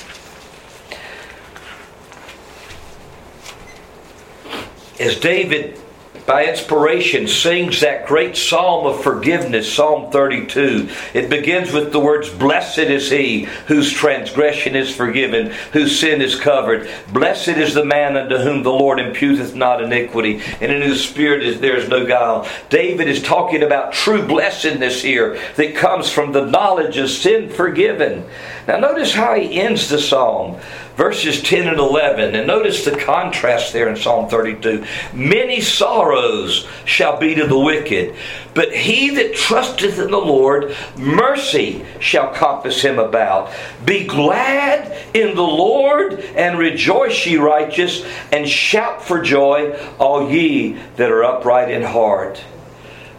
As 5.01 5.19
David, 5.19 5.79
by 6.27 6.45
inspiration, 6.45 7.27
sings 7.27 7.81
that 7.81 8.05
great 8.05 8.37
psalm 8.37 8.85
of 8.85 9.03
forgiveness, 9.03 9.73
Psalm 9.73 10.11
32. 10.11 10.87
It 11.15 11.29
begins 11.29 11.73
with 11.73 11.91
the 11.91 11.99
words, 11.99 12.29
Blessed 12.29 12.77
is 12.77 13.09
he 13.09 13.45
whose 13.67 13.91
transgression 13.91 14.75
is 14.75 14.95
forgiven, 14.95 15.51
whose 15.73 15.99
sin 15.99 16.21
is 16.21 16.39
covered. 16.39 16.87
Blessed 17.11 17.49
is 17.49 17.73
the 17.73 17.83
man 17.83 18.15
unto 18.15 18.37
whom 18.37 18.61
the 18.61 18.71
Lord 18.71 18.99
imputeth 18.99 19.55
not 19.55 19.83
iniquity, 19.83 20.41
and 20.61 20.71
in 20.71 20.83
whose 20.83 21.03
spirit 21.03 21.43
is, 21.43 21.59
there 21.59 21.77
is 21.77 21.89
no 21.89 22.05
guile. 22.05 22.47
David 22.69 23.07
is 23.07 23.23
talking 23.23 23.63
about 23.63 23.91
true 23.91 24.25
blessedness 24.25 25.01
here 25.01 25.39
that 25.55 25.75
comes 25.75 26.09
from 26.09 26.31
the 26.31 26.45
knowledge 26.45 26.97
of 26.97 27.09
sin 27.09 27.49
forgiven. 27.49 28.25
Now, 28.67 28.77
notice 28.77 29.13
how 29.13 29.35
he 29.35 29.59
ends 29.59 29.89
the 29.89 29.99
psalm 29.99 30.59
verses 31.01 31.41
10 31.41 31.67
and 31.67 31.79
11. 31.79 32.35
And 32.35 32.45
notice 32.45 32.85
the 32.85 32.95
contrast 32.95 33.73
there 33.73 33.89
in 33.89 33.95
Psalm 33.95 34.29
32. 34.29 34.85
Many 35.13 35.59
sorrows 35.61 36.67
shall 36.85 37.19
be 37.19 37.33
to 37.35 37.47
the 37.47 37.57
wicked, 37.57 38.15
but 38.53 38.71
he 38.71 39.09
that 39.11 39.33
trusteth 39.33 39.97
in 39.97 40.11
the 40.11 40.17
Lord, 40.17 40.75
mercy 40.95 41.83
shall 41.99 42.31
compass 42.33 42.83
him 42.83 42.99
about. 42.99 43.51
Be 43.83 44.05
glad 44.05 44.95
in 45.15 45.35
the 45.35 45.41
Lord 45.41 46.19
and 46.35 46.59
rejoice, 46.59 47.25
ye 47.25 47.37
righteous, 47.37 48.05
and 48.31 48.47
shout 48.47 49.03
for 49.03 49.21
joy, 49.21 49.75
all 49.97 50.29
ye 50.29 50.73
that 50.97 51.11
are 51.11 51.23
upright 51.23 51.71
in 51.71 51.81
heart. 51.81 52.43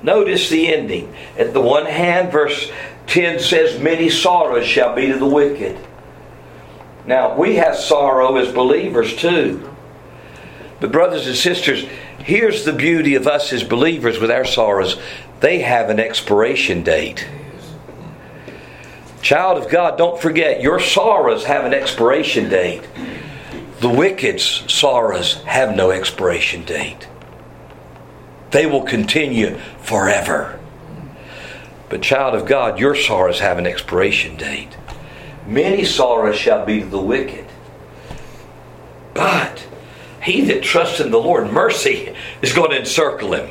Notice 0.05 0.51
the 0.51 0.73
ending. 0.73 1.15
At 1.39 1.53
the 1.53 1.61
one 1.61 1.87
hand, 1.87 2.33
verse 2.33 2.71
10 3.07 3.41
says, 3.41 3.81
Many 3.81 4.09
sorrows 4.09 4.67
shall 4.67 4.95
be 4.95 5.07
to 5.07 5.19
the 5.19 5.27
wicked. 5.27 5.79
Now, 7.07 7.37
we 7.37 7.57
have 7.57 7.77
sorrow 7.77 8.37
as 8.37 8.53
believers 8.53 9.17
too. 9.17 9.69
But, 10.81 10.93
brothers 10.93 11.27
and 11.27 11.37
sisters, 11.37 11.85
here's 12.19 12.65
the 12.65 12.73
beauty 12.73 13.15
of 13.15 13.27
us 13.27 13.53
as 13.53 13.65
believers 13.65 14.19
with 14.19 14.31
our 14.31 14.45
sorrows 14.45 15.01
they 15.41 15.59
have 15.59 15.91
an 15.91 15.99
expiration 15.99 16.85
date. 16.85 17.27
Child 19.23 19.65
of 19.65 19.71
God, 19.71 19.99
don't 19.99 20.21
forget, 20.21 20.63
your 20.63 20.79
sorrows 20.79 21.45
have 21.45 21.65
an 21.65 21.75
expiration 21.75 22.49
date. 22.49 22.89
The 23.81 23.89
wicked's 23.89 24.73
sorrows 24.73 25.43
have 25.43 25.75
no 25.75 25.91
expiration 25.91 26.65
date, 26.65 27.09
they 28.53 28.67
will 28.67 28.83
continue 28.83 29.59
forever. 29.81 30.61
But, 31.93 32.01
child 32.01 32.35
of 32.35 32.47
God, 32.47 32.79
your 32.79 32.95
sorrows 32.95 33.41
have 33.41 33.59
an 33.59 33.67
expiration 33.67 34.37
date. 34.37 34.79
Many 35.47 35.85
sorrows 35.85 36.37
shall 36.37 36.65
be 36.65 36.81
to 36.81 36.87
the 36.87 36.99
wicked. 36.99 37.45
But 39.13 39.67
he 40.23 40.41
that 40.47 40.63
trusts 40.63 41.01
in 41.01 41.11
the 41.11 41.21
Lord, 41.21 41.53
mercy 41.53 42.15
is 42.41 42.55
going 42.55 42.71
to 42.71 42.79
encircle 42.79 43.35
him. 43.35 43.51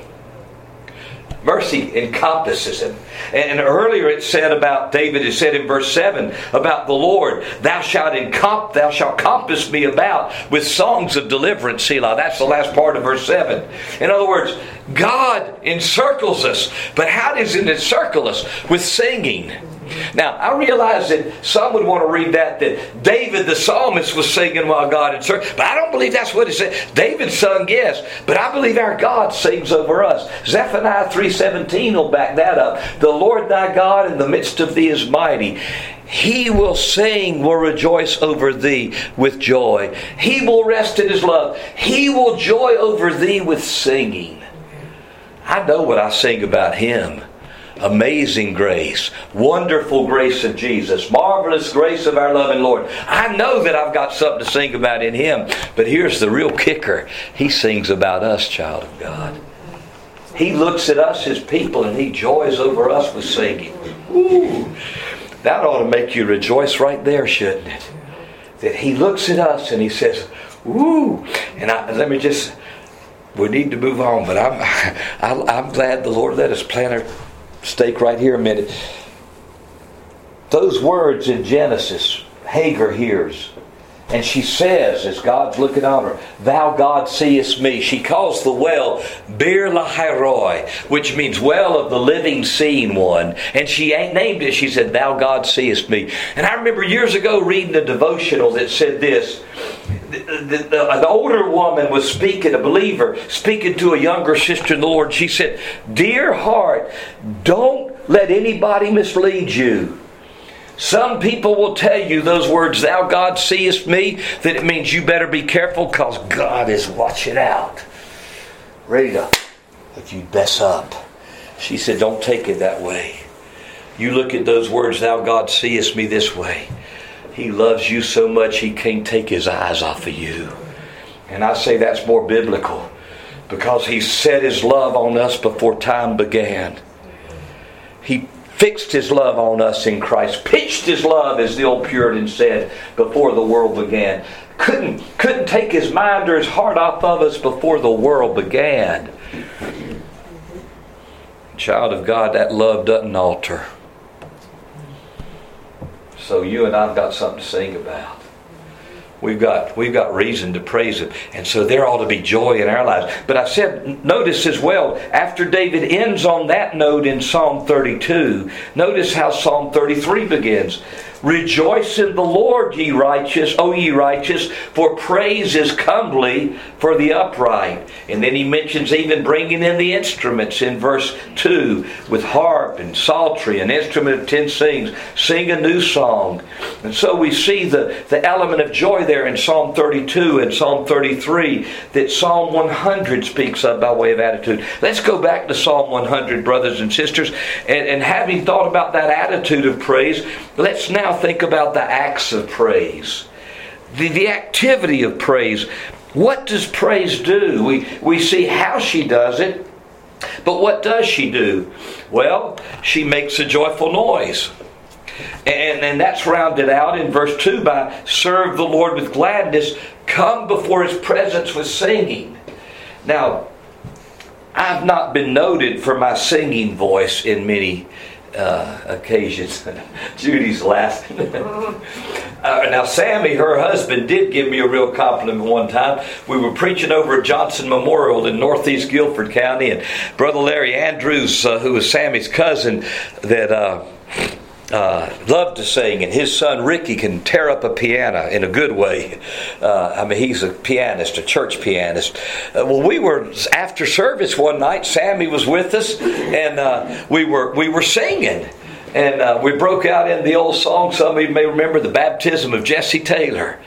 Mercy 1.43 1.97
encompasses 1.97 2.81
him. 2.81 2.95
And 3.33 3.59
earlier 3.59 4.07
it 4.07 4.23
said 4.23 4.51
about 4.51 4.91
David, 4.91 5.25
it 5.25 5.33
said 5.33 5.55
in 5.55 5.65
verse 5.65 5.91
7 5.91 6.33
about 6.53 6.85
the 6.85 6.93
Lord, 6.93 7.43
Thou 7.61 7.81
shalt 7.81 8.13
encomp, 8.13 8.73
thou 8.73 8.91
shalt 8.91 9.17
compass 9.17 9.71
me 9.71 9.85
about 9.85 10.33
with 10.51 10.67
songs 10.67 11.15
of 11.15 11.29
deliverance, 11.29 11.83
Selah. 11.83 12.15
That's 12.15 12.37
the 12.37 12.45
last 12.45 12.75
part 12.75 12.95
of 12.95 13.03
verse 13.03 13.25
7. 13.25 13.67
In 13.99 14.11
other 14.11 14.27
words, 14.27 14.55
God 14.93 15.63
encircles 15.63 16.45
us. 16.45 16.71
But 16.95 17.09
how 17.09 17.33
does 17.33 17.55
it 17.55 17.67
encircle 17.67 18.27
us? 18.27 18.45
With 18.69 18.83
singing. 18.83 19.51
Now, 20.13 20.35
I 20.35 20.57
realize 20.57 21.09
that 21.09 21.45
some 21.45 21.73
would 21.73 21.85
want 21.85 22.03
to 22.03 22.11
read 22.11 22.33
that, 22.33 22.59
that 22.59 23.03
David 23.03 23.45
the 23.45 23.55
psalmist 23.55 24.15
was 24.15 24.31
singing 24.31 24.67
while 24.67 24.89
God 24.89 25.15
encircled. 25.15 25.53
But 25.57 25.65
I 25.65 25.75
don't 25.75 25.91
believe 25.91 26.13
that's 26.13 26.33
what 26.33 26.49
it 26.49 26.53
said. 26.53 26.93
David 26.95 27.31
sung, 27.31 27.67
yes, 27.67 28.05
but 28.25 28.37
I 28.37 28.53
believe 28.53 28.77
our 28.77 28.97
God 28.97 29.33
sings 29.33 29.71
over 29.71 30.03
us. 30.03 30.29
Zephaniah 30.45 31.09
3.17 31.09 31.93
will 31.93 32.09
back 32.09 32.35
that 32.35 32.57
up. 32.57 32.81
The 32.99 33.09
Lord 33.09 33.49
thy 33.49 33.73
God 33.73 34.11
in 34.11 34.17
the 34.17 34.29
midst 34.29 34.59
of 34.59 34.75
thee 34.75 34.89
is 34.89 35.09
mighty. 35.09 35.59
He 36.11 36.49
will 36.49 36.75
sing, 36.75 37.41
will 37.41 37.55
rejoice 37.55 38.21
over 38.21 38.53
thee 38.53 38.93
with 39.15 39.39
joy. 39.39 39.95
He 40.19 40.45
will 40.45 40.65
rest 40.65 40.99
in 40.99 41.07
his 41.07 41.23
love. 41.23 41.57
He 41.75 42.09
will 42.09 42.35
joy 42.35 42.75
over 42.75 43.13
thee 43.13 43.39
with 43.39 43.63
singing. 43.63 44.43
I 45.45 45.65
know 45.65 45.83
what 45.83 45.99
I 45.99 46.09
sing 46.09 46.43
about 46.43 46.75
him. 46.75 47.21
Amazing 47.81 48.53
grace, 48.53 49.09
wonderful 49.33 50.05
grace 50.05 50.43
of 50.43 50.55
Jesus, 50.55 51.09
marvelous 51.09 51.73
grace 51.73 52.05
of 52.05 52.15
our 52.15 52.31
loving 52.31 52.61
Lord. 52.61 52.87
I 53.07 53.35
know 53.35 53.63
that 53.63 53.75
I've 53.75 53.93
got 53.93 54.13
something 54.13 54.45
to 54.45 54.51
sing 54.51 54.75
about 54.75 55.03
in 55.03 55.15
Him, 55.15 55.49
but 55.75 55.87
here's 55.87 56.19
the 56.19 56.29
real 56.29 56.51
kicker 56.51 57.09
He 57.33 57.49
sings 57.49 57.89
about 57.89 58.23
us, 58.23 58.47
child 58.47 58.83
of 58.83 58.99
God. 58.99 59.41
He 60.35 60.53
looks 60.53 60.89
at 60.89 60.99
us 60.99 61.25
His 61.25 61.39
people 61.39 61.83
and 61.85 61.97
He 61.97 62.11
joys 62.11 62.59
over 62.59 62.91
us 62.91 63.13
with 63.15 63.25
singing. 63.25 63.73
Ooh, 64.11 64.69
that 65.41 65.65
ought 65.65 65.79
to 65.79 65.89
make 65.89 66.15
you 66.15 66.25
rejoice 66.27 66.79
right 66.79 67.03
there, 67.03 67.25
shouldn't 67.25 67.67
it? 67.67 67.91
That 68.59 68.75
He 68.75 68.93
looks 68.93 69.27
at 69.27 69.39
us 69.39 69.71
and 69.71 69.81
He 69.81 69.89
says, 69.89 70.29
Ooh, 70.67 71.25
and 71.57 71.71
I, 71.71 71.91
let 71.93 72.09
me 72.09 72.19
just 72.19 72.53
we 73.35 73.49
need 73.49 73.71
to 73.71 73.77
move 73.77 74.01
on, 74.01 74.25
but 74.25 74.37
I'm 74.37 74.61
I, 75.49 75.57
am 75.57 75.71
glad 75.71 76.03
the 76.03 76.09
Lord 76.09 76.35
let 76.35 76.51
us 76.51 76.61
plant 76.61 76.93
our 76.93 77.03
stake 77.63 78.01
right 78.01 78.19
here 78.19 78.35
a 78.35 78.39
minute. 78.39 78.73
Those 80.49 80.81
words 80.81 81.29
in 81.29 81.43
Genesis, 81.43 82.23
Hagar 82.45 82.91
hears. 82.91 83.51
And 84.09 84.25
she 84.25 84.41
says, 84.41 85.05
as 85.05 85.21
God's 85.21 85.57
looking 85.57 85.85
on 85.85 86.03
her, 86.03 86.19
Thou 86.41 86.75
God 86.75 87.07
seest 87.07 87.61
me. 87.61 87.81
She 87.81 88.03
calls 88.03 88.43
the 88.43 88.51
well 88.51 89.01
Beer 89.37 89.69
Lahai 89.69 90.69
which 90.89 91.15
means 91.15 91.39
well 91.39 91.79
of 91.79 91.89
the 91.89 91.99
living 91.99 92.43
seeing 92.43 92.93
one. 92.93 93.35
And 93.53 93.69
she 93.69 93.93
ain't 93.93 94.13
named 94.13 94.41
it. 94.41 94.53
She 94.53 94.69
said, 94.69 94.91
Thou 94.91 95.17
God 95.17 95.45
seest 95.45 95.89
me. 95.89 96.11
And 96.35 96.45
I 96.45 96.55
remember 96.55 96.83
years 96.83 97.15
ago 97.15 97.41
reading 97.41 97.75
a 97.75 97.85
devotional 97.85 98.51
that 98.51 98.69
said 98.69 98.99
this 98.99 99.41
the, 100.11 100.67
the, 100.69 100.91
an 100.91 101.05
older 101.05 101.49
woman 101.49 101.91
was 101.91 102.11
speaking, 102.11 102.53
a 102.53 102.59
believer, 102.59 103.17
speaking 103.29 103.77
to 103.77 103.93
a 103.93 103.99
younger 103.99 104.35
sister 104.35 104.73
in 104.73 104.81
the 104.81 104.87
Lord. 104.87 105.13
She 105.13 105.27
said, 105.27 105.59
Dear 105.91 106.33
heart, 106.33 106.91
don't 107.43 107.91
let 108.09 108.31
anybody 108.31 108.91
mislead 108.91 109.51
you. 109.51 109.99
Some 110.77 111.19
people 111.19 111.55
will 111.55 111.75
tell 111.75 111.99
you 111.99 112.21
those 112.21 112.49
words, 112.49 112.81
Thou 112.81 113.07
God 113.07 113.37
seest 113.37 113.85
me, 113.85 114.19
that 114.41 114.55
it 114.55 114.65
means 114.65 114.91
you 114.91 115.05
better 115.05 115.27
be 115.27 115.43
careful 115.43 115.85
because 115.85 116.17
God 116.27 116.69
is 116.69 116.87
watching 116.87 117.37
out. 117.37 117.83
Ready 118.87 119.11
to, 119.11 119.29
if 119.95 120.11
you 120.11 120.27
mess 120.33 120.59
up. 120.59 120.93
She 121.59 121.77
said, 121.77 121.99
Don't 121.99 122.21
take 122.23 122.47
it 122.47 122.59
that 122.59 122.81
way. 122.81 123.19
You 123.99 124.13
look 124.13 124.33
at 124.33 124.45
those 124.45 124.69
words, 124.69 124.99
Thou 124.99 125.23
God 125.23 125.51
seest 125.51 125.95
me 125.95 126.07
this 126.07 126.35
way. 126.35 126.67
He 127.33 127.51
loves 127.51 127.89
you 127.89 128.01
so 128.01 128.27
much 128.27 128.59
he 128.59 128.71
can't 128.71 129.07
take 129.07 129.29
his 129.29 129.47
eyes 129.47 129.81
off 129.81 130.07
of 130.07 130.13
you. 130.13 130.51
And 131.29 131.43
I 131.43 131.53
say 131.53 131.77
that's 131.77 132.05
more 132.05 132.27
biblical 132.27 132.91
because 133.47 133.85
he 133.85 134.01
set 134.01 134.43
his 134.43 134.63
love 134.63 134.95
on 134.95 135.17
us 135.17 135.37
before 135.37 135.79
time 135.79 136.17
began. 136.17 136.79
He 138.01 138.27
fixed 138.55 138.91
his 138.91 139.11
love 139.11 139.39
on 139.39 139.61
us 139.61 139.87
in 139.87 139.99
Christ, 139.99 140.45
pitched 140.45 140.85
his 140.85 141.03
love, 141.03 141.39
as 141.39 141.55
the 141.55 141.63
old 141.63 141.87
Puritan 141.87 142.27
said, 142.27 142.71
before 142.95 143.33
the 143.33 143.41
world 143.41 143.75
began. 143.75 144.25
Couldn't, 144.57 145.01
couldn't 145.17 145.47
take 145.47 145.71
his 145.71 145.91
mind 145.91 146.29
or 146.29 146.37
his 146.37 146.47
heart 146.47 146.77
off 146.77 147.03
of 147.03 147.21
us 147.21 147.37
before 147.37 147.79
the 147.79 147.89
world 147.89 148.35
began. 148.35 149.09
Child 151.57 151.93
of 151.93 152.05
God, 152.05 152.35
that 152.35 152.53
love 152.53 152.85
doesn't 152.85 153.15
alter. 153.15 153.65
So 156.31 156.43
you 156.43 156.65
and 156.65 156.73
I've 156.73 156.95
got 156.95 157.13
something 157.13 157.39
to 157.39 157.45
sing 157.45 157.75
about. 157.75 158.21
We've 159.19 159.37
got 159.37 159.75
we've 159.75 159.91
got 159.91 160.15
reason 160.15 160.53
to 160.53 160.61
praise 160.61 161.01
him. 161.01 161.11
And 161.33 161.45
so 161.45 161.65
there 161.65 161.85
ought 161.85 161.97
to 161.97 162.07
be 162.07 162.21
joy 162.21 162.61
in 162.61 162.69
our 162.69 162.85
lives. 162.85 163.13
But 163.27 163.35
I 163.35 163.45
said 163.45 164.05
notice 164.05 164.45
as 164.45 164.57
well, 164.57 164.95
after 165.11 165.43
David 165.43 165.91
ends 165.91 166.23
on 166.25 166.47
that 166.47 166.77
note 166.77 167.05
in 167.05 167.21
Psalm 167.21 167.67
32, 167.67 168.49
notice 168.75 169.13
how 169.13 169.29
Psalm 169.29 169.73
33 169.73 170.25
begins. 170.25 170.81
Rejoice 171.23 171.99
in 171.99 172.15
the 172.15 172.21
Lord, 172.21 172.75
ye 172.75 172.91
righteous, 172.91 173.55
O 173.59 173.73
ye 173.73 173.91
righteous, 173.91 174.51
for 174.73 174.95
praise 174.95 175.55
is 175.55 175.71
comely 175.71 176.57
for 176.79 176.97
the 176.97 177.13
upright. 177.13 177.87
And 178.09 178.23
then 178.23 178.35
he 178.35 178.43
mentions 178.43 178.91
even 178.91 179.23
bringing 179.23 179.61
in 179.61 179.77
the 179.77 179.93
instruments 179.93 180.61
in 180.61 180.79
verse 180.79 181.15
2 181.35 181.85
with 182.09 182.23
harp 182.23 182.79
and 182.79 182.97
psaltery, 182.97 183.59
an 183.59 183.69
instrument 183.69 184.21
of 184.21 184.27
ten 184.27 184.49
strings, 184.49 184.91
sing 185.15 185.51
a 185.51 185.61
new 185.61 185.79
song. 185.79 186.41
And 186.83 186.93
so 186.93 187.15
we 187.15 187.31
see 187.31 187.65
the, 187.65 188.03
the 188.09 188.25
element 188.25 188.61
of 188.61 188.71
joy 188.71 189.05
there 189.05 189.27
in 189.27 189.37
Psalm 189.37 189.75
32 189.75 190.39
and 190.39 190.53
Psalm 190.53 190.85
33 190.85 191.67
that 191.93 192.11
Psalm 192.11 192.53
100 192.53 193.25
speaks 193.25 193.63
of 193.63 193.79
by 193.79 193.93
way 193.93 194.11
of 194.11 194.19
attitude. 194.19 194.65
Let's 194.81 195.01
go 195.01 195.21
back 195.21 195.47
to 195.47 195.53
Psalm 195.53 195.91
100, 195.91 196.43
brothers 196.43 196.81
and 196.81 196.91
sisters, 196.91 197.31
and, 197.67 197.87
and 197.87 198.01
having 198.01 198.45
thought 198.45 198.67
about 198.67 198.93
that 198.93 199.09
attitude 199.09 199.65
of 199.65 199.79
praise, 199.79 200.25
let's 200.57 200.89
now 200.89 201.10
now 201.11 201.17
think 201.17 201.41
about 201.41 201.73
the 201.73 201.81
acts 201.81 202.31
of 202.31 202.49
praise, 202.49 203.25
the, 203.95 204.07
the 204.07 204.29
activity 204.29 205.03
of 205.03 205.19
praise. 205.19 205.67
What 206.13 206.45
does 206.45 206.65
praise 206.65 207.19
do? 207.19 207.63
We, 207.63 207.87
we 208.01 208.19
see 208.19 208.45
how 208.45 208.79
she 208.79 209.07
does 209.07 209.39
it, 209.39 209.67
but 210.45 210.61
what 210.61 210.83
does 210.83 211.05
she 211.05 211.31
do? 211.31 211.71
Well, 212.11 212.57
she 212.81 213.03
makes 213.03 213.39
a 213.39 213.45
joyful 213.45 213.91
noise. 213.91 214.51
And, 215.45 215.81
and 215.81 215.99
that's 215.99 216.25
rounded 216.25 216.69
out 216.69 216.97
in 216.97 217.11
verse 217.11 217.35
2 217.43 217.63
by 217.63 218.03
serve 218.05 218.57
the 218.57 218.63
Lord 218.63 218.95
with 218.95 219.13
gladness, 219.13 219.75
come 220.05 220.47
before 220.47 220.83
his 220.83 220.97
presence 220.97 221.53
with 221.53 221.67
singing. 221.67 222.37
Now, 223.05 223.47
I've 224.55 224.85
not 224.85 225.13
been 225.13 225.33
noted 225.33 225.81
for 225.81 225.97
my 225.97 226.13
singing 226.13 226.75
voice 226.75 227.25
in 227.25 227.45
many 227.45 227.87
uh, 228.35 228.81
occasions. 228.85 229.67
Judy's 230.17 230.61
laughing. 230.61 231.19
uh, 231.35 232.67
now, 232.69 232.85
Sammy, 232.85 233.35
her 233.35 233.59
husband, 233.59 234.07
did 234.07 234.31
give 234.31 234.49
me 234.49 234.59
a 234.59 234.67
real 234.67 234.91
compliment 234.91 235.41
one 235.41 235.67
time. 235.67 236.05
We 236.27 236.37
were 236.37 236.53
preaching 236.53 236.91
over 236.91 237.19
at 237.19 237.25
Johnson 237.25 237.69
Memorial 237.69 238.25
in 238.25 238.39
northeast 238.39 238.89
Guilford 238.89 239.31
County, 239.31 239.71
and 239.71 239.83
Brother 240.17 240.39
Larry 240.39 240.75
Andrews, 240.75 241.45
uh, 241.45 241.59
who 241.59 241.73
was 241.73 241.89
Sammy's 241.89 242.27
cousin, 242.27 242.83
that 243.21 243.51
uh, 244.71 245.13
loved 245.27 245.57
to 245.57 245.63
sing, 245.63 246.03
and 246.03 246.13
his 246.13 246.35
son 246.35 246.63
Ricky 246.63 246.95
can 246.95 247.21
tear 247.21 247.49
up 247.49 247.63
a 247.63 247.69
piano 247.69 248.27
in 248.27 248.43
a 248.43 248.47
good 248.47 248.71
way. 248.71 249.19
Uh, 249.61 249.95
I 249.97 250.05
mean, 250.05 250.17
he's 250.17 250.43
a 250.43 250.49
pianist, 250.49 251.17
a 251.17 251.21
church 251.21 251.61
pianist. 251.61 252.17
Uh, 252.55 252.65
well, 252.65 252.81
we 252.81 252.99
were 252.99 253.31
after 253.51 253.85
service 253.85 254.37
one 254.37 254.59
night. 254.59 254.85
Sammy 254.85 255.27
was 255.27 255.45
with 255.45 255.73
us, 255.73 255.99
and 255.99 256.59
uh, 256.59 257.05
we 257.09 257.25
were 257.25 257.53
we 257.53 257.69
were 257.69 257.81
singing. 257.81 258.49
And 258.93 259.21
uh, 259.21 259.39
we 259.41 259.55
broke 259.55 259.85
out 259.85 260.11
in 260.11 260.25
the 260.25 260.35
old 260.35 260.55
song. 260.55 260.91
Some 260.91 261.15
of 261.15 261.23
you 261.23 261.29
may 261.29 261.45
remember 261.45 261.79
the 261.79 261.89
baptism 261.89 262.53
of 262.53 262.65
Jesse 262.65 262.99
Taylor. 262.99 263.57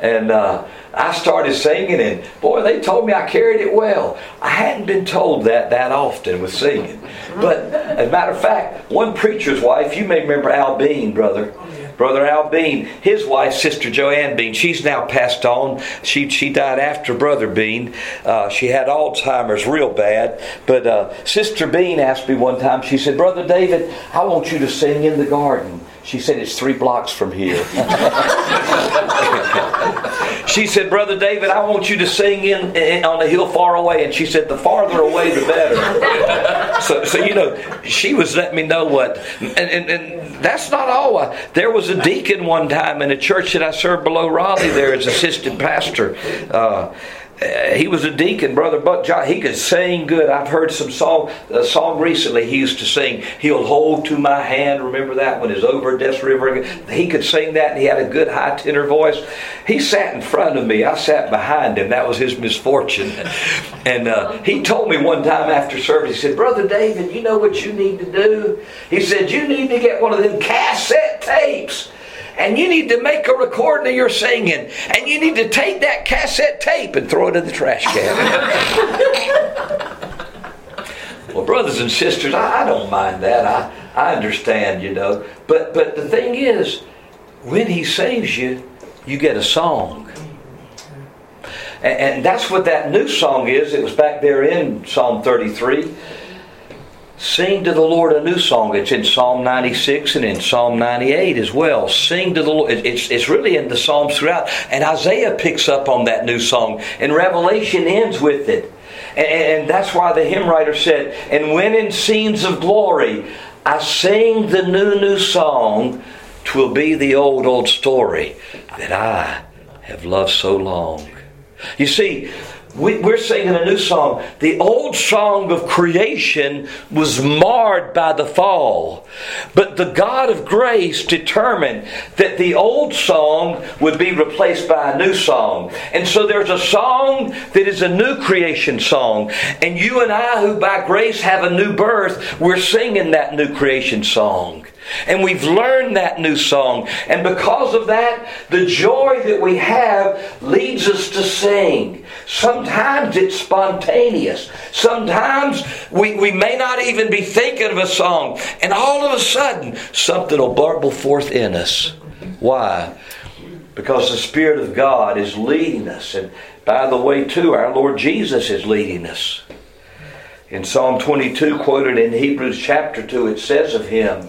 And 0.00 0.32
uh, 0.32 0.66
I 0.94 1.12
started 1.12 1.54
singing, 1.54 2.00
and 2.00 2.24
boy, 2.40 2.62
they 2.62 2.80
told 2.80 3.06
me 3.06 3.14
I 3.14 3.26
carried 3.26 3.60
it 3.60 3.72
well. 3.72 4.18
I 4.40 4.50
hadn't 4.50 4.86
been 4.86 5.04
told 5.04 5.44
that 5.44 5.70
that 5.70 5.90
often 5.90 6.42
with 6.42 6.52
singing. 6.52 7.00
But 7.36 7.58
as 7.58 8.08
a 8.08 8.10
matter 8.10 8.32
of 8.32 8.40
fact, 8.40 8.90
one 8.90 9.14
preacher's 9.14 9.62
wife, 9.62 9.96
you 9.96 10.04
may 10.04 10.20
remember 10.20 10.50
Al 10.50 10.76
Bean, 10.76 11.12
brother. 11.12 11.54
Brother 11.96 12.26
Al 12.26 12.48
Bean, 12.48 12.86
his 12.86 13.24
wife, 13.24 13.54
Sister 13.54 13.90
Joanne 13.90 14.36
Bean, 14.36 14.54
she's 14.54 14.84
now 14.84 15.06
passed 15.06 15.44
on. 15.44 15.80
She, 16.02 16.28
she 16.28 16.52
died 16.52 16.78
after 16.78 17.14
Brother 17.14 17.48
Bean. 17.48 17.94
Uh, 18.24 18.48
she 18.48 18.68
had 18.68 18.88
Alzheimer's 18.88 19.66
real 19.66 19.92
bad. 19.92 20.42
But 20.66 20.86
uh, 20.86 21.24
Sister 21.24 21.66
Bean 21.66 22.00
asked 22.00 22.28
me 22.28 22.34
one 22.34 22.58
time, 22.58 22.82
she 22.82 22.98
said, 22.98 23.16
Brother 23.16 23.46
David, 23.46 23.94
I 24.12 24.24
want 24.24 24.50
you 24.50 24.58
to 24.58 24.68
sing 24.68 25.04
in 25.04 25.18
the 25.18 25.26
garden. 25.26 25.80
She 26.02 26.18
said, 26.18 26.38
It's 26.38 26.58
three 26.58 26.72
blocks 26.72 27.12
from 27.12 27.30
here. 27.30 27.64
she 30.52 30.66
said, 30.66 30.90
Brother 30.90 31.18
David, 31.18 31.48
I 31.48 31.64
want 31.64 31.88
you 31.88 31.96
to 31.98 32.06
sing 32.06 32.44
in, 32.44 32.76
in, 32.76 33.04
on 33.04 33.22
a 33.22 33.26
hill 33.26 33.48
far 33.48 33.74
away. 33.74 34.04
And 34.04 34.12
she 34.12 34.26
said, 34.26 34.48
The 34.48 34.58
farther 34.58 35.00
away, 35.00 35.34
the 35.34 35.46
better. 35.46 36.80
so, 36.82 37.04
so, 37.04 37.24
you 37.24 37.34
know, 37.34 37.56
she 37.82 38.12
was 38.12 38.36
letting 38.36 38.56
me 38.56 38.66
know 38.66 38.84
what. 38.84 39.16
And, 39.40 39.58
and, 39.58 39.90
and 39.90 40.44
that's 40.44 40.70
not 40.70 40.88
all. 40.88 41.34
There 41.54 41.70
was 41.70 41.88
a 41.88 42.00
deacon 42.02 42.44
one 42.44 42.68
time 42.68 43.00
in 43.00 43.10
a 43.10 43.16
church 43.16 43.54
that 43.54 43.62
I 43.62 43.70
served 43.70 44.04
below 44.04 44.28
Raleigh 44.28 44.68
there 44.68 44.92
as 44.92 45.06
assistant 45.06 45.58
pastor. 45.58 46.16
Uh, 46.50 46.94
he 47.74 47.88
was 47.88 48.04
a 48.04 48.10
deacon, 48.10 48.54
brother 48.54 48.78
Buck 48.80 49.04
John. 49.04 49.26
He 49.26 49.40
could 49.40 49.56
sing 49.56 50.06
good. 50.06 50.28
I've 50.28 50.48
heard 50.48 50.72
some 50.72 50.90
song, 50.90 51.30
a 51.50 51.64
song 51.64 52.00
recently. 52.00 52.46
He 52.46 52.56
used 52.56 52.78
to 52.80 52.84
sing, 52.84 53.22
"He'll 53.40 53.64
hold 53.64 54.06
to 54.06 54.18
my 54.18 54.40
hand." 54.40 54.84
Remember 54.84 55.14
that 55.14 55.40
when 55.40 55.50
it's 55.50 55.64
over 55.64 55.96
Des 55.96 56.24
River. 56.24 56.62
He 56.90 57.08
could 57.08 57.24
sing 57.24 57.54
that, 57.54 57.72
and 57.72 57.80
he 57.80 57.86
had 57.86 57.98
a 57.98 58.08
good 58.08 58.28
high 58.28 58.56
tenor 58.56 58.86
voice. 58.86 59.22
He 59.66 59.78
sat 59.78 60.14
in 60.14 60.22
front 60.22 60.58
of 60.58 60.66
me. 60.66 60.84
I 60.84 60.96
sat 60.96 61.30
behind 61.30 61.78
him. 61.78 61.90
That 61.90 62.08
was 62.08 62.18
his 62.18 62.38
misfortune. 62.38 63.12
And 63.84 64.06
uh, 64.06 64.40
he 64.44 64.62
told 64.62 64.88
me 64.88 64.96
one 64.96 65.24
time 65.24 65.50
after 65.50 65.76
service, 65.76 66.14
he 66.14 66.20
said, 66.20 66.36
"Brother 66.36 66.68
David, 66.68 67.12
you 67.12 67.20
know 67.20 67.36
what 67.38 67.64
you 67.64 67.72
need 67.72 67.98
to 67.98 68.12
do?" 68.12 68.60
He 68.90 69.00
said, 69.00 69.28
"You 69.28 69.48
need 69.48 69.70
to 69.70 69.80
get 69.80 70.00
one 70.00 70.12
of 70.12 70.22
them 70.22 70.38
cassette 70.40 71.20
tapes." 71.20 71.90
And 72.38 72.58
you 72.58 72.68
need 72.68 72.88
to 72.88 73.02
make 73.02 73.28
a 73.28 73.32
recording 73.32 73.88
of 73.88 73.94
your 73.94 74.08
singing, 74.08 74.70
and 74.88 75.06
you 75.06 75.20
need 75.20 75.36
to 75.36 75.48
take 75.48 75.80
that 75.80 76.04
cassette 76.04 76.60
tape 76.60 76.96
and 76.96 77.08
throw 77.08 77.28
it 77.28 77.36
in 77.36 77.44
the 77.44 77.52
trash 77.52 77.84
can. 77.84 78.16
well, 81.34 81.44
brothers 81.44 81.80
and 81.80 81.90
sisters, 81.90 82.34
I, 82.34 82.62
I 82.62 82.64
don't 82.64 82.90
mind 82.90 83.22
that. 83.22 83.46
I, 83.46 83.70
I 83.94 84.14
understand, 84.14 84.82
you 84.82 84.92
know. 84.92 85.24
But 85.46 85.74
but 85.74 85.96
the 85.96 86.08
thing 86.08 86.34
is, 86.34 86.80
when 87.42 87.66
he 87.66 87.84
saves 87.84 88.36
you, 88.36 88.68
you 89.06 89.18
get 89.18 89.36
a 89.36 89.42
song. 89.42 90.10
And, 91.82 91.98
and 91.98 92.24
that's 92.24 92.50
what 92.50 92.64
that 92.66 92.90
new 92.90 93.08
song 93.08 93.48
is. 93.48 93.74
It 93.74 93.82
was 93.82 93.94
back 93.94 94.22
there 94.22 94.44
in 94.44 94.86
Psalm 94.86 95.22
33. 95.22 95.94
Sing 97.22 97.62
to 97.62 97.72
the 97.72 97.80
Lord 97.80 98.12
a 98.14 98.20
new 98.20 98.36
song. 98.36 98.74
It's 98.74 98.90
in 98.90 99.04
Psalm 99.04 99.44
96 99.44 100.16
and 100.16 100.24
in 100.24 100.40
Psalm 100.40 100.76
98 100.76 101.38
as 101.38 101.52
well. 101.52 101.88
Sing 101.88 102.34
to 102.34 102.42
the 102.42 102.50
Lord. 102.50 102.72
It's, 102.72 103.12
it's 103.12 103.28
really 103.28 103.56
in 103.56 103.68
the 103.68 103.76
Psalms 103.76 104.18
throughout. 104.18 104.48
And 104.72 104.82
Isaiah 104.82 105.36
picks 105.38 105.68
up 105.68 105.88
on 105.88 106.06
that 106.06 106.24
new 106.24 106.40
song. 106.40 106.80
And 106.98 107.14
Revelation 107.14 107.84
ends 107.84 108.20
with 108.20 108.48
it. 108.48 108.72
And, 109.16 109.26
and 109.26 109.70
that's 109.70 109.94
why 109.94 110.12
the 110.12 110.24
hymn 110.24 110.48
writer 110.48 110.74
said, 110.74 111.14
And 111.30 111.54
when 111.54 111.76
in 111.76 111.92
scenes 111.92 112.42
of 112.42 112.60
glory 112.60 113.24
I 113.64 113.78
sing 113.78 114.48
the 114.48 114.62
new, 114.62 115.00
new 115.00 115.20
song, 115.20 116.02
twill 116.42 116.74
be 116.74 116.96
the 116.96 117.14
old, 117.14 117.46
old 117.46 117.68
story 117.68 118.34
that 118.78 118.90
I 118.90 119.44
have 119.82 120.04
loved 120.04 120.32
so 120.32 120.56
long. 120.56 121.08
You 121.78 121.86
see, 121.86 122.32
we, 122.74 122.98
we're 123.00 123.18
singing 123.18 123.54
a 123.54 123.64
new 123.64 123.76
song. 123.76 124.24
The 124.38 124.58
old 124.58 124.96
song 124.96 125.52
of 125.52 125.66
creation 125.66 126.68
was 126.90 127.22
marred 127.22 127.92
by 127.92 128.14
the 128.14 128.24
fall. 128.24 129.06
But 129.54 129.76
the 129.76 129.92
God 129.92 130.30
of 130.30 130.46
grace 130.46 131.04
determined 131.04 131.86
that 132.16 132.38
the 132.38 132.54
old 132.54 132.94
song 132.94 133.62
would 133.80 133.98
be 133.98 134.12
replaced 134.12 134.68
by 134.68 134.92
a 134.92 134.98
new 134.98 135.14
song. 135.14 135.70
And 135.92 136.08
so 136.08 136.26
there's 136.26 136.50
a 136.50 136.58
song 136.58 137.30
that 137.30 137.68
is 137.68 137.82
a 137.82 137.94
new 137.94 138.16
creation 138.22 138.80
song. 138.80 139.30
And 139.60 139.78
you 139.78 140.00
and 140.00 140.10
I, 140.10 140.40
who 140.40 140.58
by 140.58 140.86
grace 140.86 141.20
have 141.20 141.44
a 141.44 141.54
new 141.54 141.74
birth, 141.74 142.40
we're 142.40 142.58
singing 142.58 143.10
that 143.10 143.34
new 143.34 143.54
creation 143.54 144.02
song. 144.02 144.66
And 145.06 145.22
we've 145.22 145.44
learned 145.44 145.96
that 145.96 146.20
new 146.20 146.36
song. 146.36 146.88
And 147.08 147.22
because 147.22 147.74
of 147.74 147.86
that, 147.86 148.28
the 148.50 148.66
joy 148.66 149.22
that 149.24 149.40
we 149.40 149.56
have 149.56 150.42
leads 150.42 150.88
us 150.88 151.10
to 151.10 151.22
sing. 151.22 152.04
Sometimes 152.26 153.16
it's 153.16 153.38
spontaneous. 153.38 154.50
Sometimes 154.72 155.64
we, 155.90 156.18
we 156.18 156.32
may 156.32 156.56
not 156.56 156.82
even 156.82 157.10
be 157.10 157.22
thinking 157.22 157.70
of 157.70 157.78
a 157.78 157.86
song. 157.86 158.40
And 158.62 158.72
all 158.72 159.04
of 159.04 159.12
a 159.12 159.20
sudden, 159.20 159.76
something 159.92 160.38
will 160.38 160.54
burble 160.54 160.90
forth 160.90 161.30
in 161.30 161.54
us. 161.54 161.90
Why? 162.40 162.98
Because 163.74 164.10
the 164.10 164.16
Spirit 164.16 164.60
of 164.60 164.74
God 164.74 165.16
is 165.16 165.36
leading 165.36 165.88
us. 165.88 166.14
And 166.14 166.30
by 166.64 166.88
the 166.88 166.96
way, 166.96 167.24
too, 167.24 167.54
our 167.54 167.74
Lord 167.74 167.98
Jesus 167.98 168.50
is 168.50 168.66
leading 168.66 169.06
us. 169.06 169.42
In 170.50 170.64
Psalm 170.64 171.00
22, 171.00 171.60
quoted 171.60 171.98
in 171.98 172.12
Hebrews 172.12 172.58
chapter 172.58 173.06
2, 173.06 173.28
it 173.28 173.38
says 173.38 173.74
of 173.74 173.88
him, 173.88 174.28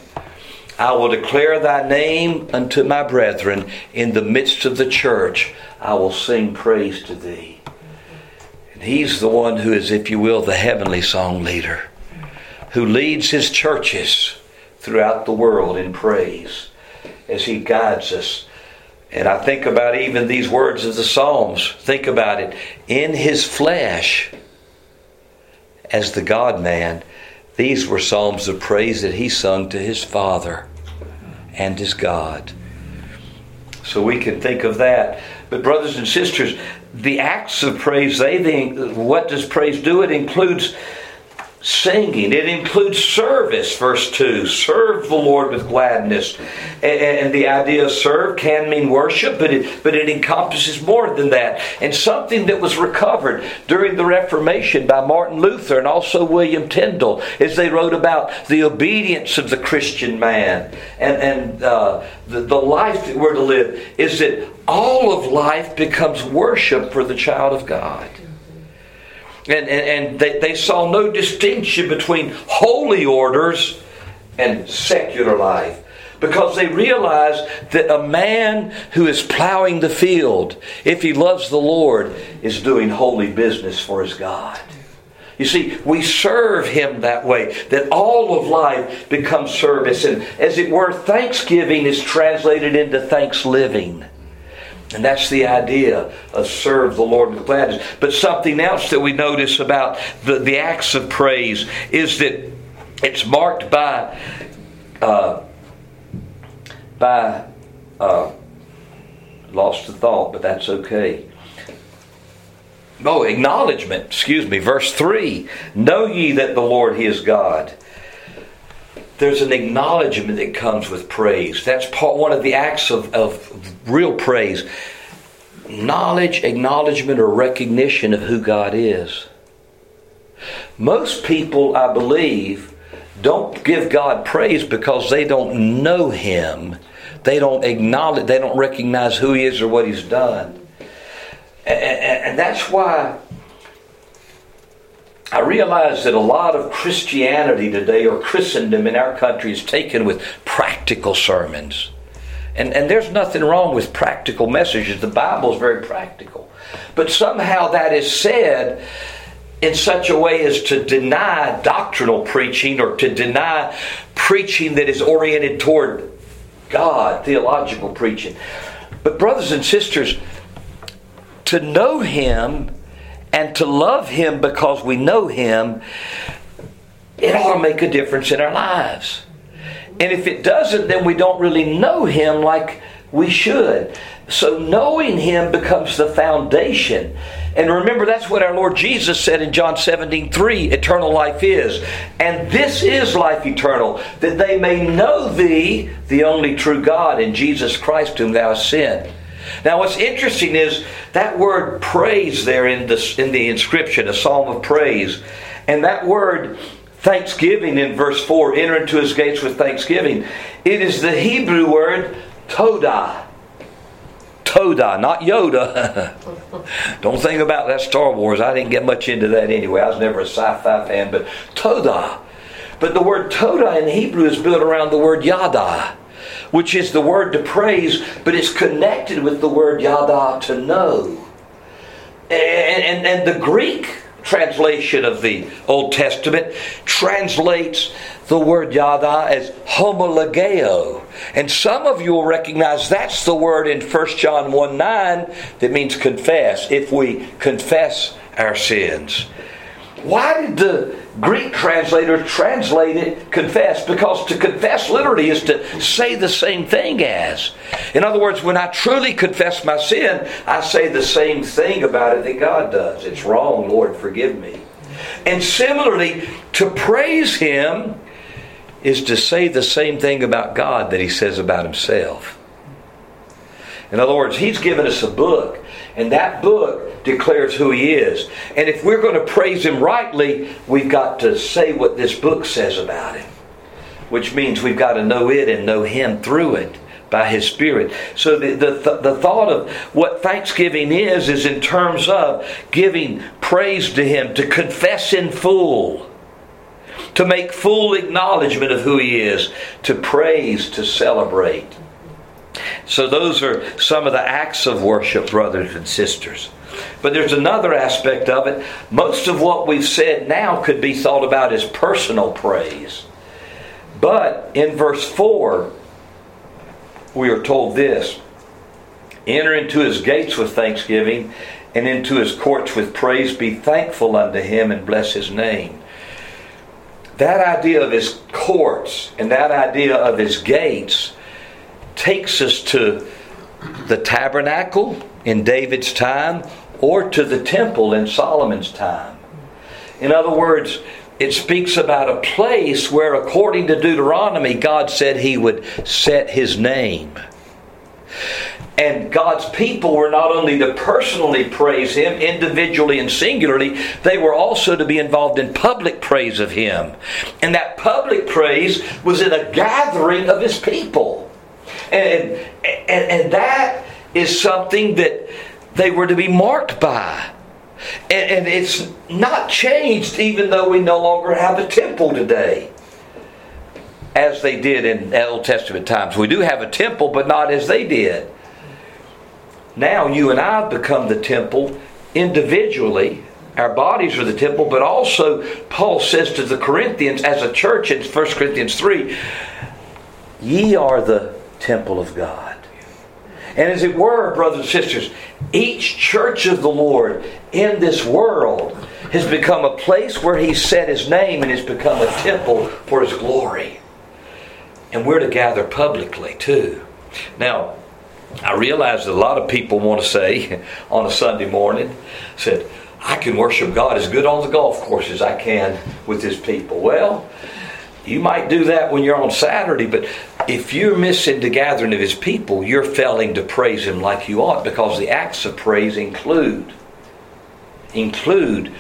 I 0.78 0.94
will 0.94 1.10
declare 1.10 1.60
thy 1.60 1.88
name 1.88 2.50
unto 2.54 2.84
my 2.84 3.04
brethren 3.04 3.70
in 3.94 4.14
the 4.14 4.22
midst 4.22 4.66
of 4.66 4.78
the 4.78 4.90
church. 4.90 5.54
I 5.80 5.94
will 5.94 6.12
sing 6.12 6.54
praise 6.54 7.04
to 7.04 7.16
thee. 7.16 7.62
And 8.74 8.84
he's 8.84 9.20
the 9.20 9.30
one 9.30 9.58
who 9.58 9.72
is, 9.72 9.92
if 9.92 10.10
you 10.10 10.20
will, 10.20 10.42
the 10.42 10.56
heavenly 10.56 11.02
song 11.02 11.44
leader, 11.44 11.90
who 12.72 12.86
leads 12.86 13.30
his 13.30 13.52
churches 13.52 14.36
throughout 14.80 15.26
the 15.26 15.32
world 15.32 15.78
in 15.78 15.94
praise 15.94 16.70
as 17.30 17.46
he 17.46 17.60
guides 17.60 18.12
us. 18.12 18.48
And 19.12 19.28
I 19.28 19.38
think 19.44 19.66
about 19.66 19.96
even 19.96 20.28
these 20.28 20.50
words 20.50 20.86
of 20.86 20.96
the 20.96 21.04
Psalms. 21.04 21.72
Think 21.80 22.08
about 22.08 22.42
it. 22.42 22.56
In 22.88 23.14
his 23.14 23.46
flesh, 23.46 24.34
as 25.92 26.14
the 26.14 26.24
God 26.24 26.62
man, 26.62 27.04
these 27.56 27.88
were 27.88 28.00
psalms 28.00 28.48
of 28.48 28.60
praise 28.60 29.02
that 29.04 29.14
he 29.14 29.30
sung 29.30 29.70
to 29.70 29.78
his 29.78 30.04
Father 30.04 30.68
and 31.54 31.78
his 31.78 31.94
God. 31.94 32.52
So 33.84 34.02
we 34.02 34.20
can 34.20 34.42
think 34.42 34.64
of 34.64 34.78
that. 34.80 35.22
But, 35.50 35.62
brothers 35.62 35.98
and 35.98 36.08
sisters, 36.08 36.58
the 36.94 37.20
acts 37.20 37.64
of 37.64 37.78
praise, 37.78 38.18
they 38.18 38.44
think, 38.44 38.96
what 38.96 39.28
does 39.28 39.46
praise 39.46 39.82
do? 39.82 40.02
It 40.02 40.12
includes 40.12 40.76
singing. 41.64 42.34
It 42.34 42.48
includes 42.48 43.00
service, 43.00 43.78
verse 43.78 44.12
2. 44.12 44.46
Serve 44.48 45.08
the 45.08 45.16
Lord 45.16 45.52
with 45.52 45.68
gladness. 45.70 46.38
And, 46.84 47.34
the 47.34 47.48
idea 47.48 47.86
of 47.86 47.92
serve 47.92 48.38
can 48.38 48.70
mean 48.70 48.90
worship, 48.90 49.40
but 49.40 49.52
it, 49.52 49.82
but 49.82 49.96
it 49.96 50.10
encompasses 50.10 50.86
more 50.86 51.16
than 51.16 51.30
that. 51.30 51.62
And 51.82 51.96
something 51.96 52.46
that 52.48 52.60
was 52.62 52.78
recovered 52.78 53.44
during 53.68 53.96
the 53.96 54.06
Reformation 54.06 54.86
by 54.86 55.06
Martin 55.06 55.40
Luther 55.40 55.78
and 55.78 55.88
also 55.88 56.26
William 56.26 56.68
Tyndale 56.68 57.24
as 57.40 57.56
they 57.56 57.70
wrote 57.70 57.94
about 57.94 58.32
the 58.48 58.64
obedience 58.64 59.38
of 59.38 59.50
the 59.50 59.58
Christian 59.58 60.20
man 60.20 60.76
and, 61.00 61.18
and 61.18 61.64
uh, 61.64 62.04
the, 62.28 62.42
the 62.42 62.56
life 62.56 63.06
that 63.06 63.16
we're 63.16 63.34
to 63.34 63.42
live 63.42 63.82
is 63.98 64.20
that 64.20 64.48
all 64.68 65.18
of 65.18 65.32
life 65.32 65.76
becomes 65.76 66.24
worship 66.24 66.92
for 66.92 67.04
the 67.04 67.16
child 67.16 67.54
of 67.54 67.66
God. 67.66 68.10
And, 69.48 69.68
and, 69.68 70.08
and 70.08 70.20
they, 70.20 70.40
they 70.40 70.56
saw 70.56 70.90
no 70.90 71.12
distinction 71.12 71.90
between 71.90 72.34
holy 72.48 73.06
orders 73.06 73.82
and 74.38 74.68
secular 74.70 75.38
life 75.38 75.84
because 76.20 76.56
they 76.56 76.68
realized 76.68 77.46
that 77.72 77.94
a 77.94 78.08
man 78.08 78.72
who 78.94 79.08
is 79.08 79.22
plowing 79.22 79.82
the 79.82 79.90
field, 79.90 80.56
if 80.86 81.02
he 81.02 81.12
loves 81.12 81.50
the 81.50 81.58
Lord, 81.58 82.16
is 82.42 82.62
doing 82.62 82.90
holy 82.90 83.32
business 83.32 83.80
for 83.80 84.02
his 84.02 84.14
God. 84.14 84.60
You 85.38 85.46
see, 85.46 85.78
we 85.84 86.04
serve 86.04 86.68
Him 86.68 87.02
that 87.02 87.26
way, 87.26 87.54
that 87.70 87.90
all 87.90 88.40
of 88.40 88.48
life 88.48 89.10
becomes 89.10 89.52
service. 89.52 90.06
And 90.06 90.22
as 90.40 90.58
it 90.58 90.70
were, 90.70 90.94
thanksgiving 90.94 91.86
is 91.86 92.02
translated 92.02 92.76
into 92.76 93.02
thanks 93.02 93.46
living. 93.46 94.06
And 94.94 95.04
that's 95.04 95.30
the 95.30 95.48
idea 95.48 96.12
of 96.34 96.48
serve 96.48 96.96
the 96.96 97.04
Lord 97.04 97.34
with 97.34 97.46
gladness. 97.46 97.86
But 98.00 98.14
something 98.14 98.60
else 98.60 98.90
that 98.90 99.00
we 99.00 99.14
notice 99.14 99.60
about 99.60 100.00
the, 100.24 100.40
the 100.40 100.58
acts 100.58 100.96
of 100.96 101.10
praise 101.10 101.68
is 101.92 102.20
that 102.20 102.52
it's 103.02 103.26
marked 103.26 103.70
by 103.70 104.20
uh, 105.02 105.44
by 106.98 107.46
uh, 108.00 108.32
lost 109.52 109.88
the 109.88 109.94
thought, 109.94 110.32
but 110.32 110.42
that's 110.42 110.70
okay. 110.70 111.30
Oh, 113.06 113.24
acknowledgement, 113.24 114.06
excuse 114.06 114.48
me, 114.50 114.60
verse 114.60 114.94
3 114.94 115.50
Know 115.76 116.06
ye 116.06 116.32
that 116.34 116.56
the 116.56 116.62
Lord 116.62 116.96
He 116.96 117.06
is 117.06 117.22
God. 117.22 117.74
There's 119.24 119.42
an 119.42 119.54
acknowledgement 119.54 120.36
that 120.36 120.54
comes 120.54 120.90
with 120.90 121.08
praise. 121.08 121.64
That's 121.64 121.86
part 121.92 122.18
one 122.18 122.34
of 122.34 122.44
the 122.44 122.56
acts 122.56 122.92
of, 122.92 123.14
of 123.14 123.90
real 123.90 124.16
praise. 124.16 124.70
Knowledge, 125.70 126.44
acknowledgement, 126.44 127.22
or 127.22 127.34
recognition 127.34 128.14
of 128.14 128.20
who 128.20 128.42
God 128.42 128.74
is. 128.74 129.28
Most 130.78 131.24
people, 131.24 131.78
I 131.78 131.94
believe, 131.94 132.76
don't 133.22 133.64
give 133.64 133.90
God 133.90 134.26
praise 134.26 134.66
because 134.66 135.10
they 135.10 135.24
don't 135.24 135.82
know 135.82 136.10
Him. 136.10 136.76
They 137.24 137.40
don't 137.40 137.64
acknowledge, 137.64 138.26
they 138.26 138.40
don't 138.40 138.58
recognize 138.58 139.16
who 139.16 139.32
He 139.32 139.46
is 139.46 139.62
or 139.62 139.70
what 139.70 139.88
He's 139.88 140.04
done. 140.04 140.68
And, 141.66 141.80
and, 141.80 142.24
and 142.26 142.38
that's 142.38 142.70
why 142.70 143.18
I 145.34 145.40
realize 145.40 146.04
that 146.04 146.14
a 146.14 146.20
lot 146.20 146.56
of 146.56 146.72
Christianity 146.72 147.72
today, 147.72 148.06
or 148.06 148.20
Christendom 148.20 148.86
in 148.86 148.96
our 148.96 149.18
country, 149.18 149.52
is 149.52 149.66
taken 149.66 150.06
with 150.06 150.22
practical 150.46 151.16
sermons. 151.16 151.90
And, 152.56 152.72
and 152.72 152.88
there's 152.88 153.10
nothing 153.10 153.44
wrong 153.44 153.74
with 153.74 153.94
practical 153.94 154.46
messages. 154.46 155.02
The 155.02 155.08
Bible 155.08 155.52
is 155.52 155.60
very 155.60 155.82
practical. 155.82 156.52
But 156.94 157.10
somehow 157.10 157.70
that 157.70 157.94
is 157.94 158.16
said 158.16 158.88
in 159.60 159.74
such 159.74 160.12
a 160.12 160.20
way 160.20 160.46
as 160.46 160.62
to 160.64 160.86
deny 160.86 161.60
doctrinal 161.64 162.22
preaching 162.22 162.80
or 162.80 162.96
to 162.98 163.12
deny 163.12 163.76
preaching 164.14 164.76
that 164.76 164.88
is 164.88 165.02
oriented 165.02 165.60
toward 165.60 166.12
God, 166.70 167.26
theological 167.26 167.90
preaching. 167.90 168.36
But, 169.02 169.18
brothers 169.18 169.52
and 169.52 169.66
sisters, 169.66 170.16
to 171.46 171.60
know 171.60 172.02
Him 172.02 172.70
and 173.34 173.56
to 173.56 173.66
love 173.66 174.08
Him 174.08 174.40
because 174.40 174.84
we 174.84 174.96
know 174.96 175.28
Him, 175.28 175.82
it 177.18 177.36
ought 177.36 177.56
to 177.56 177.60
make 177.60 177.82
a 177.82 177.90
difference 177.90 178.32
in 178.32 178.40
our 178.40 178.54
lives. 178.54 179.26
And 180.00 180.12
if 180.12 180.28
it 180.28 180.44
doesn't, 180.44 180.88
then 180.88 181.04
we 181.04 181.16
don't 181.16 181.42
really 181.42 181.78
know 181.78 182.06
Him 182.06 182.42
like 182.42 182.82
we 183.12 183.30
should. 183.30 183.98
So 184.30 184.58
knowing 184.58 185.18
Him 185.18 185.52
becomes 185.52 185.98
the 185.98 186.10
foundation. 186.10 187.18
And 187.56 187.70
remember, 187.70 188.06
that's 188.06 188.30
what 188.30 188.42
our 188.42 188.56
Lord 188.56 188.76
Jesus 188.76 189.20
said 189.20 189.42
in 189.42 189.54
John 189.54 189.78
17 189.78 190.32
3 190.32 190.72
eternal 190.72 191.12
life 191.12 191.44
is. 191.44 191.84
And 192.20 192.50
this 192.52 192.84
is 192.84 193.16
life 193.16 193.46
eternal, 193.46 194.02
that 194.22 194.38
they 194.38 194.60
may 194.60 194.88
know 194.88 195.32
Thee, 195.32 195.90
the 196.08 196.24
only 196.24 196.56
true 196.56 196.84
God, 196.84 197.22
and 197.22 197.36
Jesus 197.36 197.78
Christ, 197.78 198.18
whom 198.18 198.32
Thou 198.32 198.50
hast 198.50 198.70
sent. 198.70 199.12
Now, 199.66 199.80
what's 199.80 199.98
interesting 199.98 200.56
is 200.56 200.84
that 201.14 201.40
word 201.40 201.82
praise 201.82 202.46
there 202.46 202.68
in 202.68 202.88
the, 202.88 203.16
in 203.18 203.32
the 203.32 203.48
inscription, 203.48 204.08
a 204.08 204.14
psalm 204.14 204.54
of 204.54 204.62
praise, 204.62 205.24
and 205.68 205.84
that 205.86 206.06
word 206.06 206.60
thanksgiving 206.98 207.78
in 207.78 207.96
verse 207.96 208.24
4, 208.26 208.56
enter 208.56 208.78
into 208.78 209.00
his 209.00 209.14
gates 209.14 209.42
with 209.42 209.58
thanksgiving, 209.58 210.26
it 210.66 210.82
is 210.82 211.02
the 211.02 211.12
Hebrew 211.12 211.72
word 211.72 212.16
todah. 212.48 213.26
Todah, 214.44 215.00
not 215.00 215.22
Yoda. 215.22 216.14
Don't 217.02 217.20
think 217.20 217.42
about 217.42 217.68
that 217.68 217.82
Star 217.82 218.14
Wars. 218.14 218.40
I 218.40 218.54
didn't 218.54 218.70
get 218.70 218.86
much 218.86 219.10
into 219.10 219.28
that 219.30 219.50
anyway. 219.50 219.82
I 219.82 219.90
was 219.90 220.00
never 220.00 220.20
a 220.20 220.26
sci 220.26 220.62
fi 220.62 220.88
fan, 220.88 221.12
but 221.12 221.26
Todah. 221.56 222.20
But 222.80 222.94
the 222.94 223.02
word 223.02 223.32
Todah 223.32 223.82
in 223.82 223.88
Hebrew 223.90 224.26
is 224.26 224.38
built 224.38 224.62
around 224.62 224.92
the 224.92 224.98
word 224.98 225.26
Yada 225.26 225.98
which 226.54 226.76
is 226.76 226.92
the 226.92 227.02
word 227.02 227.34
to 227.34 227.42
praise, 227.42 228.04
but 228.24 228.36
it's 228.36 228.54
connected 228.54 229.24
with 229.24 229.42
the 229.42 229.50
word 229.50 229.82
yada 229.82 230.40
to 230.40 230.62
know. 230.62 231.18
And, 232.30 232.84
and, 232.84 233.08
and 233.08 233.28
the 233.28 233.40
Greek 233.44 233.90
translation 234.22 235.04
of 235.04 235.24
the 235.24 235.50
Old 235.68 235.94
Testament 235.94 236.54
translates 236.86 237.92
the 238.28 238.38
word 238.38 238.72
yada 238.72 239.26
as 239.36 239.50
homologeo. 239.66 241.04
And 241.34 241.50
some 241.50 241.88
of 241.88 242.02
you 242.02 242.14
will 242.14 242.26
recognize 242.26 242.88
that's 242.88 243.26
the 243.26 243.34
word 243.34 243.68
in 243.68 243.82
1 243.82 244.08
John 244.18 244.52
1 244.52 244.78
9 244.78 245.36
that 245.58 245.72
means 245.72 245.98
confess. 245.98 246.70
If 246.70 246.92
we 246.92 247.28
confess 247.40 248.16
our 248.38 248.56
sins. 248.56 249.26
Why 250.04 250.46
did 250.46 250.58
the 250.58 251.00
Greek 251.22 251.54
translator 251.54 252.22
translate 252.24 252.98
it 252.98 253.32
confess? 253.32 253.86
Because 253.86 254.26
to 254.28 254.38
confess 254.38 254.90
literally 254.90 255.30
is 255.30 255.44
to 255.44 255.82
say 255.82 256.16
the 256.16 256.30
same 256.30 256.66
thing 256.68 257.02
as. 257.04 257.54
In 257.94 258.04
other 258.04 258.20
words, 258.20 258.44
when 258.44 258.58
I 258.58 258.68
truly 258.68 259.14
confess 259.14 259.64
my 259.64 259.78
sin, 259.78 260.30
I 260.46 260.62
say 260.62 260.90
the 260.90 261.04
same 261.04 261.44
thing 261.44 261.84
about 261.84 262.18
it 262.18 262.24
that 262.26 262.40
God 262.40 262.72
does. 262.72 263.06
It's 263.06 263.24
wrong, 263.24 263.70
Lord, 263.70 263.96
forgive 263.96 264.38
me. 264.38 264.62
And 265.26 265.42
similarly, 265.42 266.28
to 266.54 266.70
praise 266.70 267.36
Him 267.36 267.96
is 268.84 269.04
to 269.06 269.16
say 269.16 269.48
the 269.48 269.64
same 269.64 270.00
thing 270.00 270.24
about 270.24 270.56
God 270.56 270.92
that 270.92 271.00
He 271.00 271.10
says 271.10 271.40
about 271.40 271.64
Himself. 271.64 272.38
In 273.92 274.00
other 274.00 274.14
words, 274.14 274.38
He's 274.38 274.60
given 274.60 274.86
us 274.86 275.02
a 275.04 275.10
book, 275.10 275.63
and 275.96 276.12
that 276.12 276.42
book 276.42 277.04
declares 277.04 277.56
who 277.56 277.72
He 277.72 277.94
is. 277.94 278.30
And 278.56 278.68
if 278.68 278.84
we're 278.84 279.02
going 279.02 279.16
to 279.16 279.32
praise 279.32 279.66
Him 279.66 279.84
rightly, 279.84 280.56
we've 280.68 280.90
got 280.90 281.20
to 281.22 281.38
say 281.38 281.74
what 281.74 281.98
this 281.98 282.18
book 282.18 282.46
says 282.46 282.78
about 282.78 283.18
Him, 283.18 283.30
which 284.10 284.34
means 284.34 284.62
we've 284.62 284.78
got 284.78 284.94
to 284.94 285.06
know 285.06 285.30
it 285.30 285.50
and 285.50 285.66
know 285.66 285.84
Him 285.84 286.22
through 286.22 286.56
it 286.56 286.78
by 287.10 287.30
His 287.30 287.46
Spirit. 287.46 287.94
So 288.16 288.40
the, 288.40 288.56
the, 288.56 289.00
the 289.02 289.16
thought 289.18 289.50
of 289.50 289.72
what 289.94 290.24
thanksgiving 290.24 290.92
is, 290.92 291.30
is 291.30 291.46
in 291.46 291.62
terms 291.62 292.10
of 292.10 292.48
giving 292.72 293.22
praise 293.40 293.94
to 293.94 294.04
Him, 294.04 294.34
to 294.34 294.48
confess 294.48 295.14
in 295.14 295.32
full, 295.32 296.10
to 297.14 297.26
make 297.26 297.54
full 297.54 297.94
acknowledgement 297.94 298.72
of 298.72 298.82
who 298.82 298.98
He 298.98 299.22
is, 299.22 299.54
to 299.84 299.94
praise, 299.94 300.72
to 300.72 300.84
celebrate. 300.84 301.78
So, 302.86 303.08
those 303.08 303.42
are 303.42 303.78
some 303.80 304.06
of 304.06 304.14
the 304.14 304.22
acts 304.22 304.68
of 304.68 304.84
worship, 304.84 305.30
brothers 305.32 305.76
and 305.76 305.88
sisters. 305.88 306.50
But 307.02 307.14
there's 307.14 307.34
another 307.34 307.74
aspect 307.74 308.30
of 308.30 308.48
it. 308.48 308.66
Most 308.90 309.28
of 309.28 309.42
what 309.42 309.68
we've 309.68 309.86
said 309.86 310.28
now 310.28 310.62
could 310.64 310.82
be 310.82 310.94
thought 310.94 311.24
about 311.24 311.54
as 311.54 311.66
personal 311.66 312.32
praise. 312.32 313.06
But 314.00 314.52
in 314.54 314.76
verse 314.76 315.08
4, 315.10 315.72
we 317.14 317.30
are 317.30 317.44
told 317.44 317.76
this 317.76 318.20
Enter 319.26 319.54
into 319.54 319.80
his 319.80 320.02
gates 320.02 320.38
with 320.38 320.54
thanksgiving, 320.54 321.34
and 321.74 321.88
into 321.88 322.16
his 322.16 322.36
courts 322.36 322.76
with 322.76 322.94
praise. 322.94 323.36
Be 323.36 323.56
thankful 323.56 324.16
unto 324.16 324.40
him 324.40 324.72
and 324.72 324.86
bless 324.86 325.14
his 325.14 325.32
name. 325.32 325.80
That 327.18 327.60
idea 327.60 327.82
of 327.82 327.92
his 327.92 328.20
courts 328.32 329.12
and 329.18 329.32
that 329.32 329.52
idea 329.52 329.96
of 329.96 330.18
his 330.18 330.38
gates 330.38 331.14
takes 331.96 332.42
us 332.42 332.62
to 332.64 333.08
the 333.88 333.98
tabernacle 333.98 335.02
in 335.26 335.44
David's 335.44 335.94
time 335.94 336.44
or 336.80 337.10
to 337.10 337.24
the 337.24 337.44
temple 337.44 337.94
in 337.94 338.08
Solomon's 338.08 338.72
time. 338.72 339.18
In 340.02 340.12
other 340.12 340.36
words, 340.36 340.80
it 341.20 341.32
speaks 341.32 341.78
about 341.78 342.10
a 342.10 342.22
place 342.22 342.92
where, 342.92 343.14
according 343.14 343.68
to 343.68 343.80
Deuteronomy, 343.80 344.56
God 344.56 344.90
said 344.90 345.18
He 345.18 345.38
would 345.38 345.64
set 345.88 346.30
His 346.30 346.58
name. 346.58 347.18
And 348.78 349.12
God's 349.12 349.48
people 349.50 349.96
were 349.96 350.10
not 350.10 350.36
only 350.36 350.58
to 350.58 350.74
personally 350.74 351.48
praise 351.48 351.96
Him 351.96 352.20
individually 352.20 353.00
and 353.00 353.10
singularly, 353.10 353.80
they 354.02 354.18
were 354.18 354.34
also 354.34 354.76
to 354.76 354.84
be 354.84 354.98
involved 354.98 355.38
in 355.38 355.54
public 355.54 356.02
praise 356.02 356.40
of 356.40 356.52
Him. 356.52 356.96
And 357.42 357.54
that 357.54 357.78
public 357.78 358.28
praise 358.28 358.84
was 359.04 359.22
in 359.22 359.32
a 359.32 359.52
gathering 359.52 360.30
of 360.30 360.42
His 360.42 360.60
people. 360.60 361.32
And, 361.92 362.32
and, 362.64 363.12
and 363.12 363.34
that 363.34 363.86
is 364.14 364.40
something 364.40 364.96
that 364.96 365.30
they 365.76 365.92
were 365.92 366.08
to 366.08 366.16
be 366.16 366.28
marked 366.28 366.80
by. 366.80 367.32
And, 368.10 368.32
and 368.32 368.48
it's 368.48 368.90
not 369.10 369.50
changed 369.50 370.20
even 370.20 370.50
though 370.50 370.70
we 370.70 370.80
no 370.80 371.02
longer 371.02 371.34
have 371.34 371.60
a 371.60 371.68
temple 371.68 372.14
today 372.14 372.72
as 374.16 374.42
they 374.42 374.62
did 374.62 374.86
in 374.86 375.14
Old 375.14 375.44
Testament 375.44 375.88
times. 375.88 376.16
We 376.16 376.28
do 376.28 376.40
have 376.40 376.62
a 376.62 376.70
temple, 376.70 377.10
but 377.10 377.28
not 377.28 377.52
as 377.52 377.68
they 377.68 377.88
did. 377.88 378.30
Now 379.76 380.08
you 380.08 380.30
and 380.30 380.40
I 380.40 380.62
have 380.62 380.70
become 380.70 381.08
the 381.08 381.20
temple 381.20 381.80
individually. 382.14 383.24
Our 383.58 383.74
bodies 383.74 384.18
are 384.18 384.24
the 384.24 384.38
temple, 384.38 384.66
but 384.66 384.82
also 384.82 385.44
Paul 385.70 386.00
says 386.00 386.34
to 386.34 386.44
the 386.44 386.58
Corinthians 386.58 387.24
as 387.24 387.42
a 387.42 387.52
church 387.52 387.92
in 387.92 388.04
1 388.04 388.26
Corinthians 388.32 388.76
3 388.76 389.18
Ye 390.42 390.76
are 390.76 391.02
the 391.02 391.34
temple 391.64 392.00
of 392.00 392.14
God. 392.16 392.58
And 393.56 393.72
as 393.72 393.84
it 393.84 393.96
were, 393.96 394.34
brothers 394.36 394.62
and 394.62 394.70
sisters, 394.70 395.12
each 395.52 395.98
church 395.98 396.46
of 396.46 396.62
the 396.62 396.70
Lord 396.70 397.24
in 397.52 397.80
this 397.80 398.04
world 398.06 398.76
has 399.12 399.28
become 399.28 399.64
a 399.64 399.78
place 399.78 400.22
where 400.24 400.38
He 400.38 400.54
set 400.54 400.90
His 400.90 401.10
name 401.10 401.42
and 401.42 401.52
has 401.52 401.64
become 401.64 402.02
a 402.02 402.12
temple 402.22 402.68
for 402.68 403.02
His 403.02 403.14
glory. 403.14 403.80
And 404.92 405.06
we're 405.06 405.20
to 405.20 405.30
gather 405.30 405.64
publicly 405.64 406.36
too. 406.40 406.86
Now, 407.38 407.76
I 408.42 408.56
realize 408.56 409.06
that 409.06 409.12
a 409.12 409.14
lot 409.14 409.38
of 409.38 409.48
people 409.48 409.80
want 409.80 410.02
to 410.02 410.08
say 410.08 410.64
on 410.90 411.06
a 411.06 411.12
Sunday 411.12 411.50
morning, 411.50 411.96
said, 412.36 412.70
I 413.02 413.18
can 413.18 413.38
worship 413.38 413.76
God 413.76 413.98
as 413.98 414.08
good 414.08 414.26
on 414.26 414.46
the 414.46 414.52
golf 414.52 414.80
course 414.82 415.12
as 415.12 415.22
I 415.22 415.40
can 415.40 415.78
with 416.08 416.24
His 416.24 416.40
people. 416.40 416.80
Well, 416.80 417.30
you 418.06 418.20
might 418.20 418.50
do 418.50 418.66
that 418.66 418.92
when 418.92 419.04
you're 419.04 419.22
on 419.22 419.32
Saturday, 419.32 419.86
but 419.86 420.06
if 420.50 420.74
you're 420.74 420.98
missing 420.98 421.40
the 421.40 421.50
gathering 421.50 421.94
of 421.94 422.00
his 422.00 422.16
people, 422.16 422.64
you're 422.64 422.84
failing 422.84 423.34
to 423.36 423.44
praise 423.44 423.86
him 423.86 424.02
like 424.02 424.30
you 424.30 424.42
ought 424.42 424.64
because 424.64 425.00
the 425.00 425.10
acts 425.10 425.46
of 425.46 425.58
praise 425.58 425.98
include 425.98 426.74
include 427.94 428.74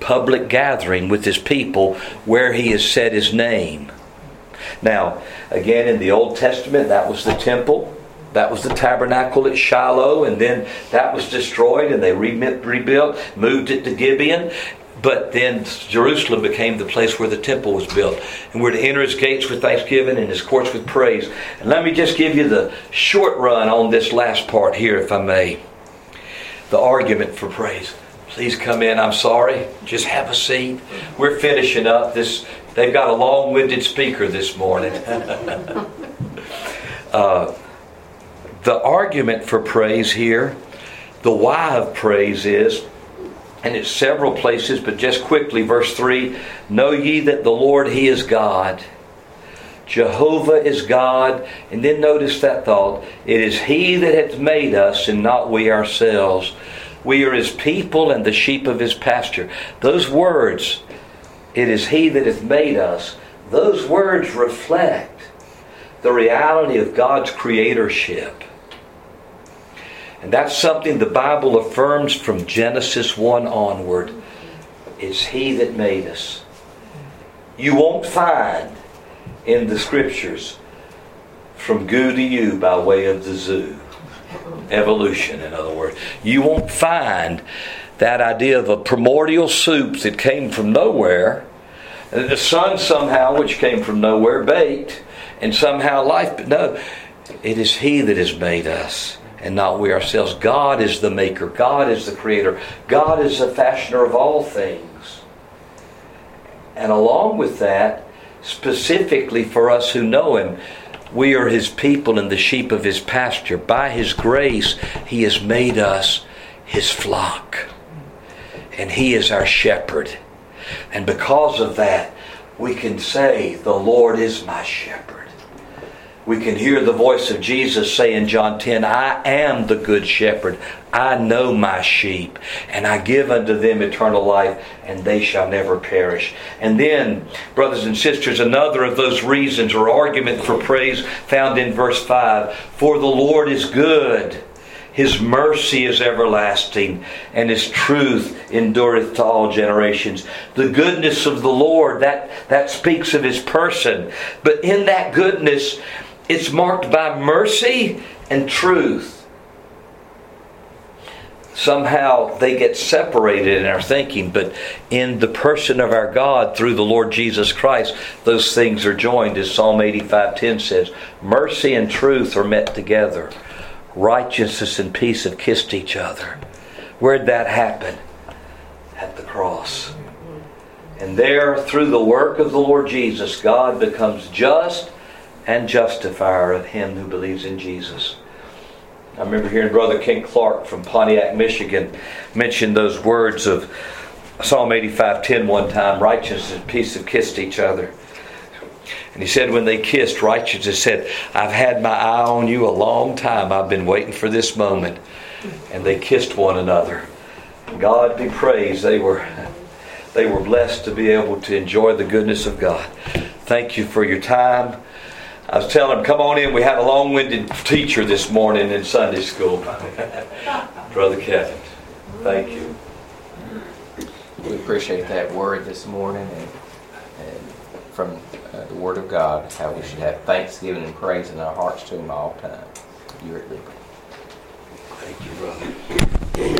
public 0.00 0.48
gathering 0.48 1.08
with 1.08 1.24
his 1.24 1.38
people 1.38 1.94
where 2.24 2.52
he 2.52 2.68
has 2.70 2.88
set 2.88 3.12
his 3.12 3.32
name. 3.32 3.90
Now, 4.82 5.22
again 5.50 5.88
in 5.88 5.98
the 5.98 6.10
Old 6.10 6.36
Testament 6.36 6.88
that 6.88 7.08
was 7.08 7.24
the 7.24 7.34
temple, 7.34 7.96
that 8.32 8.50
was 8.50 8.62
the 8.62 8.74
tabernacle 8.74 9.46
at 9.46 9.58
Shiloh, 9.58 10.24
and 10.24 10.40
then 10.40 10.66
that 10.90 11.14
was 11.14 11.30
destroyed, 11.30 11.90
and 11.90 12.02
they 12.02 12.12
rebuilt, 12.12 13.18
moved 13.36 13.70
it 13.70 13.84
to 13.84 13.94
Gibeon, 13.94 14.52
but 15.02 15.32
then 15.32 15.64
Jerusalem 15.88 16.42
became 16.42 16.78
the 16.78 16.84
place 16.84 17.18
where 17.18 17.28
the 17.28 17.36
temple 17.36 17.74
was 17.74 17.86
built. 17.86 18.20
And 18.52 18.62
we're 18.62 18.72
to 18.72 18.78
enter 18.78 19.00
his 19.00 19.14
gates 19.14 19.48
with 19.48 19.62
thanksgiving 19.62 20.18
and 20.18 20.28
his 20.28 20.42
courts 20.42 20.72
with 20.72 20.86
praise. 20.86 21.30
And 21.60 21.68
let 21.68 21.84
me 21.84 21.92
just 21.92 22.16
give 22.16 22.34
you 22.36 22.48
the 22.48 22.72
short 22.90 23.38
run 23.38 23.68
on 23.68 23.90
this 23.90 24.12
last 24.12 24.48
part 24.48 24.74
here, 24.74 24.98
if 24.98 25.12
I 25.12 25.22
may. 25.22 25.60
The 26.70 26.78
argument 26.78 27.34
for 27.34 27.48
praise. 27.48 27.94
Please 28.28 28.56
come 28.56 28.82
in. 28.82 28.98
I'm 28.98 29.12
sorry. 29.12 29.66
Just 29.84 30.06
have 30.06 30.30
a 30.30 30.34
seat. 30.34 30.80
We're 31.18 31.38
finishing 31.38 31.86
up 31.86 32.14
this. 32.14 32.44
They've 32.74 32.92
got 32.92 33.08
a 33.08 33.12
long-winded 33.12 33.82
speaker 33.82 34.28
this 34.28 34.56
morning. 34.56 34.92
uh, 37.12 37.54
the 38.62 38.82
argument 38.82 39.44
for 39.44 39.60
praise 39.60 40.12
here, 40.12 40.56
the 41.22 41.32
why 41.32 41.76
of 41.76 41.94
praise 41.94 42.44
is 42.46 42.84
and 43.62 43.76
it's 43.76 43.90
several 43.90 44.32
places, 44.32 44.80
but 44.80 44.96
just 44.96 45.22
quickly, 45.24 45.62
verse 45.62 45.96
3 45.96 46.36
Know 46.68 46.92
ye 46.92 47.20
that 47.20 47.44
the 47.44 47.50
Lord, 47.50 47.88
He 47.88 48.08
is 48.08 48.22
God. 48.22 48.82
Jehovah 49.86 50.64
is 50.64 50.82
God. 50.82 51.46
And 51.70 51.84
then 51.84 52.00
notice 52.00 52.40
that 52.40 52.64
thought 52.64 53.04
it 53.26 53.40
is 53.40 53.60
He 53.60 53.96
that 53.96 54.14
hath 54.14 54.40
made 54.40 54.74
us, 54.74 55.08
and 55.08 55.22
not 55.22 55.50
we 55.50 55.70
ourselves. 55.70 56.54
We 57.04 57.24
are 57.24 57.32
His 57.32 57.50
people 57.50 58.10
and 58.10 58.24
the 58.24 58.32
sheep 58.32 58.66
of 58.66 58.80
His 58.80 58.94
pasture. 58.94 59.50
Those 59.80 60.08
words, 60.08 60.82
it 61.54 61.68
is 61.68 61.88
He 61.88 62.08
that 62.10 62.26
hath 62.26 62.42
made 62.42 62.76
us, 62.76 63.16
those 63.50 63.86
words 63.86 64.30
reflect 64.34 65.20
the 66.02 66.12
reality 66.12 66.78
of 66.78 66.94
God's 66.94 67.30
creatorship. 67.30 68.44
And 70.22 70.32
that's 70.32 70.56
something 70.56 70.98
the 70.98 71.06
Bible 71.06 71.58
affirms 71.58 72.14
from 72.14 72.46
Genesis 72.46 73.16
1 73.16 73.46
onward. 73.46 74.12
It's 74.98 75.24
He 75.24 75.56
that 75.56 75.76
made 75.76 76.06
us. 76.06 76.44
You 77.56 77.74
won't 77.74 78.04
find 78.04 78.76
in 79.46 79.66
the 79.66 79.78
scriptures 79.78 80.58
from 81.56 81.86
goo 81.86 82.14
to 82.14 82.22
you 82.22 82.58
by 82.58 82.78
way 82.78 83.06
of 83.06 83.24
the 83.24 83.34
zoo. 83.34 83.78
Evolution, 84.70 85.40
in 85.40 85.52
other 85.54 85.74
words. 85.74 85.96
You 86.22 86.42
won't 86.42 86.70
find 86.70 87.42
that 87.98 88.20
idea 88.20 88.58
of 88.58 88.68
a 88.68 88.76
primordial 88.76 89.48
soup 89.48 90.00
that 90.00 90.16
came 90.16 90.50
from 90.50 90.72
nowhere, 90.72 91.44
the 92.10 92.36
sun 92.36 92.78
somehow, 92.78 93.38
which 93.38 93.58
came 93.58 93.82
from 93.82 94.00
nowhere, 94.00 94.42
baked, 94.42 95.02
and 95.40 95.54
somehow 95.54 96.04
life. 96.04 96.36
But 96.36 96.48
no, 96.48 96.82
it 97.42 97.58
is 97.58 97.76
He 97.76 98.00
that 98.02 98.16
has 98.16 98.36
made 98.36 98.66
us 98.66 99.18
and 99.40 99.54
not 99.54 99.80
we 99.80 99.92
ourselves. 99.92 100.34
God 100.34 100.80
is 100.80 101.00
the 101.00 101.10
maker, 101.10 101.46
God 101.46 101.90
is 101.90 102.06
the 102.06 102.16
creator, 102.16 102.60
God 102.88 103.24
is 103.24 103.38
the 103.38 103.48
fashioner 103.48 104.04
of 104.04 104.14
all 104.14 104.42
things. 104.42 105.22
And 106.76 106.92
along 106.92 107.38
with 107.38 107.58
that, 107.58 108.06
specifically 108.42 109.44
for 109.44 109.70
us 109.70 109.92
who 109.92 110.02
know 110.02 110.36
Him, 110.36 110.58
we 111.12 111.34
are 111.34 111.48
His 111.48 111.68
people 111.68 112.18
and 112.18 112.30
the 112.30 112.36
sheep 112.36 112.72
of 112.72 112.84
His 112.84 113.00
pasture. 113.00 113.58
By 113.58 113.90
His 113.90 114.12
grace, 114.12 114.78
He 115.06 115.22
has 115.24 115.42
made 115.42 115.78
us 115.78 116.24
His 116.64 116.90
flock. 116.90 117.68
and 118.78 118.90
He 118.90 119.14
is 119.14 119.30
our 119.30 119.46
shepherd. 119.46 120.10
And 120.92 121.04
because 121.04 121.60
of 121.60 121.76
that, 121.76 122.14
we 122.58 122.74
can 122.74 122.98
say, 122.98 123.56
The 123.56 123.74
Lord 123.74 124.18
is 124.18 124.44
my 124.44 124.62
shepherd. 124.62 125.19
We 126.26 126.38
can 126.38 126.56
hear 126.56 126.84
the 126.84 126.92
voice 126.92 127.30
of 127.30 127.40
Jesus 127.40 127.94
say 127.94 128.12
in 128.12 128.28
John 128.28 128.58
10, 128.58 128.84
I 128.84 129.22
am 129.26 129.66
the 129.66 129.76
good 129.76 130.06
shepherd. 130.06 130.58
I 130.92 131.16
know 131.16 131.54
my 131.54 131.80
sheep, 131.80 132.38
and 132.68 132.86
I 132.86 132.98
give 132.98 133.30
unto 133.30 133.58
them 133.58 133.80
eternal 133.80 134.24
life, 134.24 134.62
and 134.84 135.02
they 135.02 135.24
shall 135.24 135.48
never 135.48 135.78
perish. 135.78 136.34
And 136.60 136.78
then, 136.78 137.26
brothers 137.54 137.86
and 137.86 137.96
sisters, 137.96 138.38
another 138.38 138.84
of 138.84 138.98
those 138.98 139.22
reasons 139.22 139.72
or 139.72 139.88
argument 139.88 140.44
for 140.44 140.58
praise 140.58 141.06
found 141.26 141.58
in 141.58 141.72
verse 141.72 142.04
5 142.04 142.54
For 142.54 142.98
the 142.98 143.06
Lord 143.06 143.48
is 143.48 143.64
good. 143.64 144.44
His 144.92 145.20
mercy 145.20 145.86
is 145.86 146.00
everlasting, 146.00 147.04
and 147.32 147.48
His 147.48 147.70
truth 147.70 148.52
endureth 148.52 149.14
to 149.14 149.24
all 149.24 149.52
generations. 149.52 150.26
The 150.54 150.68
goodness 150.68 151.26
of 151.26 151.42
the 151.42 151.48
Lord, 151.48 152.02
that, 152.02 152.30
that 152.48 152.70
speaks 152.70 153.14
of 153.14 153.22
His 153.22 153.38
person. 153.38 154.12
But 154.42 154.64
in 154.64 154.86
that 154.86 155.14
goodness, 155.14 155.80
it's 156.30 156.52
marked 156.52 156.92
by 156.92 157.18
mercy 157.18 158.00
and 158.30 158.48
truth. 158.48 159.26
Somehow 161.54 162.38
they 162.38 162.56
get 162.56 162.76
separated 162.76 163.58
in 163.58 163.66
our 163.66 163.82
thinking, 163.82 164.30
but 164.30 164.54
in 164.90 165.18
the 165.18 165.26
person 165.26 165.80
of 165.80 165.90
our 165.90 166.12
God 166.12 166.56
through 166.56 166.76
the 166.76 166.84
Lord 166.84 167.10
Jesus 167.10 167.52
Christ, 167.52 167.96
those 168.22 168.54
things 168.54 168.86
are 168.86 168.94
joined, 168.94 169.36
as 169.38 169.52
Psalm 169.52 169.80
85:10 169.80 170.60
says. 170.60 170.92
Mercy 171.20 171.74
and 171.74 171.90
truth 171.90 172.36
are 172.36 172.44
met 172.44 172.76
together. 172.76 173.30
Righteousness 173.96 174.78
and 174.78 174.94
peace 174.94 175.24
have 175.24 175.36
kissed 175.36 175.74
each 175.74 175.96
other. 175.96 176.38
Where'd 177.00 177.26
that 177.26 177.48
happen? 177.48 177.96
At 178.96 179.16
the 179.16 179.24
cross. 179.24 179.94
And 181.00 181.16
there, 181.16 181.58
through 181.58 181.90
the 181.90 182.04
work 182.04 182.38
of 182.38 182.52
the 182.52 182.60
Lord 182.60 182.86
Jesus, 182.86 183.40
God 183.40 183.80
becomes 183.80 184.28
just 184.28 184.92
and 185.46 185.68
justifier 185.68 186.52
of 186.52 186.66
him 186.66 186.96
who 186.96 187.06
believes 187.06 187.44
in 187.44 187.58
Jesus. 187.58 188.16
I 189.16 189.22
remember 189.22 189.48
hearing 189.48 189.72
Brother 189.72 189.98
Ken 189.98 190.22
Clark 190.22 190.66
from 190.66 190.82
Pontiac, 190.82 191.36
Michigan, 191.36 191.94
mention 192.34 192.74
those 192.74 193.02
words 193.02 193.46
of 193.46 193.70
Psalm 194.42 194.70
85:10 194.70 195.46
one 195.46 195.68
time, 195.68 196.02
righteousness 196.02 196.52
and 196.52 196.66
peace 196.66 196.94
have 196.94 197.04
kissed 197.04 197.38
each 197.38 197.58
other. 197.58 197.92
And 199.12 199.22
he 199.22 199.28
said 199.28 199.50
when 199.50 199.64
they 199.64 199.78
kissed, 199.78 200.22
righteousness 200.22 200.82
said, 200.82 201.10
I've 201.34 201.52
had 201.52 201.82
my 201.82 201.90
eye 201.90 202.24
on 202.24 202.48
you 202.48 202.66
a 202.66 202.70
long 202.70 203.16
time. 203.16 203.52
I've 203.52 203.68
been 203.68 203.84
waiting 203.84 204.12
for 204.12 204.28
this 204.28 204.56
moment. 204.56 204.98
And 205.72 205.84
they 205.84 205.98
kissed 205.98 206.36
one 206.36 206.58
another. 206.58 207.06
God 207.78 208.16
be 208.16 208.28
praised. 208.28 208.82
They 208.82 208.98
were 208.98 209.26
they 210.12 210.26
were 210.26 210.40
blessed 210.40 210.84
to 210.86 210.94
be 210.94 211.10
able 211.10 211.40
to 211.42 211.56
enjoy 211.56 211.94
the 211.94 212.04
goodness 212.04 212.46
of 212.46 212.58
God. 212.58 212.84
Thank 213.44 213.76
you 213.76 213.84
for 213.84 214.04
your 214.04 214.20
time. 214.20 214.80
I 215.50 215.58
was 215.58 215.66
telling 215.66 215.98
him, 215.98 216.04
come 216.04 216.20
on 216.20 216.38
in. 216.38 216.54
We 216.54 216.62
had 216.62 216.78
a 216.78 216.82
long 216.82 217.12
winded 217.12 217.50
teacher 217.64 218.04
this 218.04 218.30
morning 218.30 218.70
in 218.70 218.84
Sunday 218.84 219.20
school. 219.20 219.56
Brother 220.92 221.20
Kevin, 221.20 221.58
thank 222.22 222.52
you. 222.52 222.76
We 224.44 224.54
appreciate 224.54 225.08
that 225.08 225.34
word 225.34 225.64
this 225.64 225.86
morning 225.86 226.22
and, 226.22 226.48
and 227.18 227.40
from 227.92 228.16
uh, 228.52 228.64
the 228.66 228.74
Word 228.76 228.96
of 228.96 229.08
God, 229.08 229.50
how 229.54 229.72
we 229.72 229.82
should 229.82 229.98
have 229.98 230.20
thanksgiving 230.20 230.84
and 230.84 230.94
praise 230.94 231.30
in 231.30 231.40
our 231.40 231.52
hearts 231.52 231.82
to 231.88 231.98
Him 231.98 232.12
all 232.12 232.38
the 232.40 232.48
time. 232.48 232.64
You're 233.26 233.38
at 233.38 233.50
liberty. 233.50 233.76
Thank 235.00 235.20
you, 235.24 235.32
brother. 235.40 236.40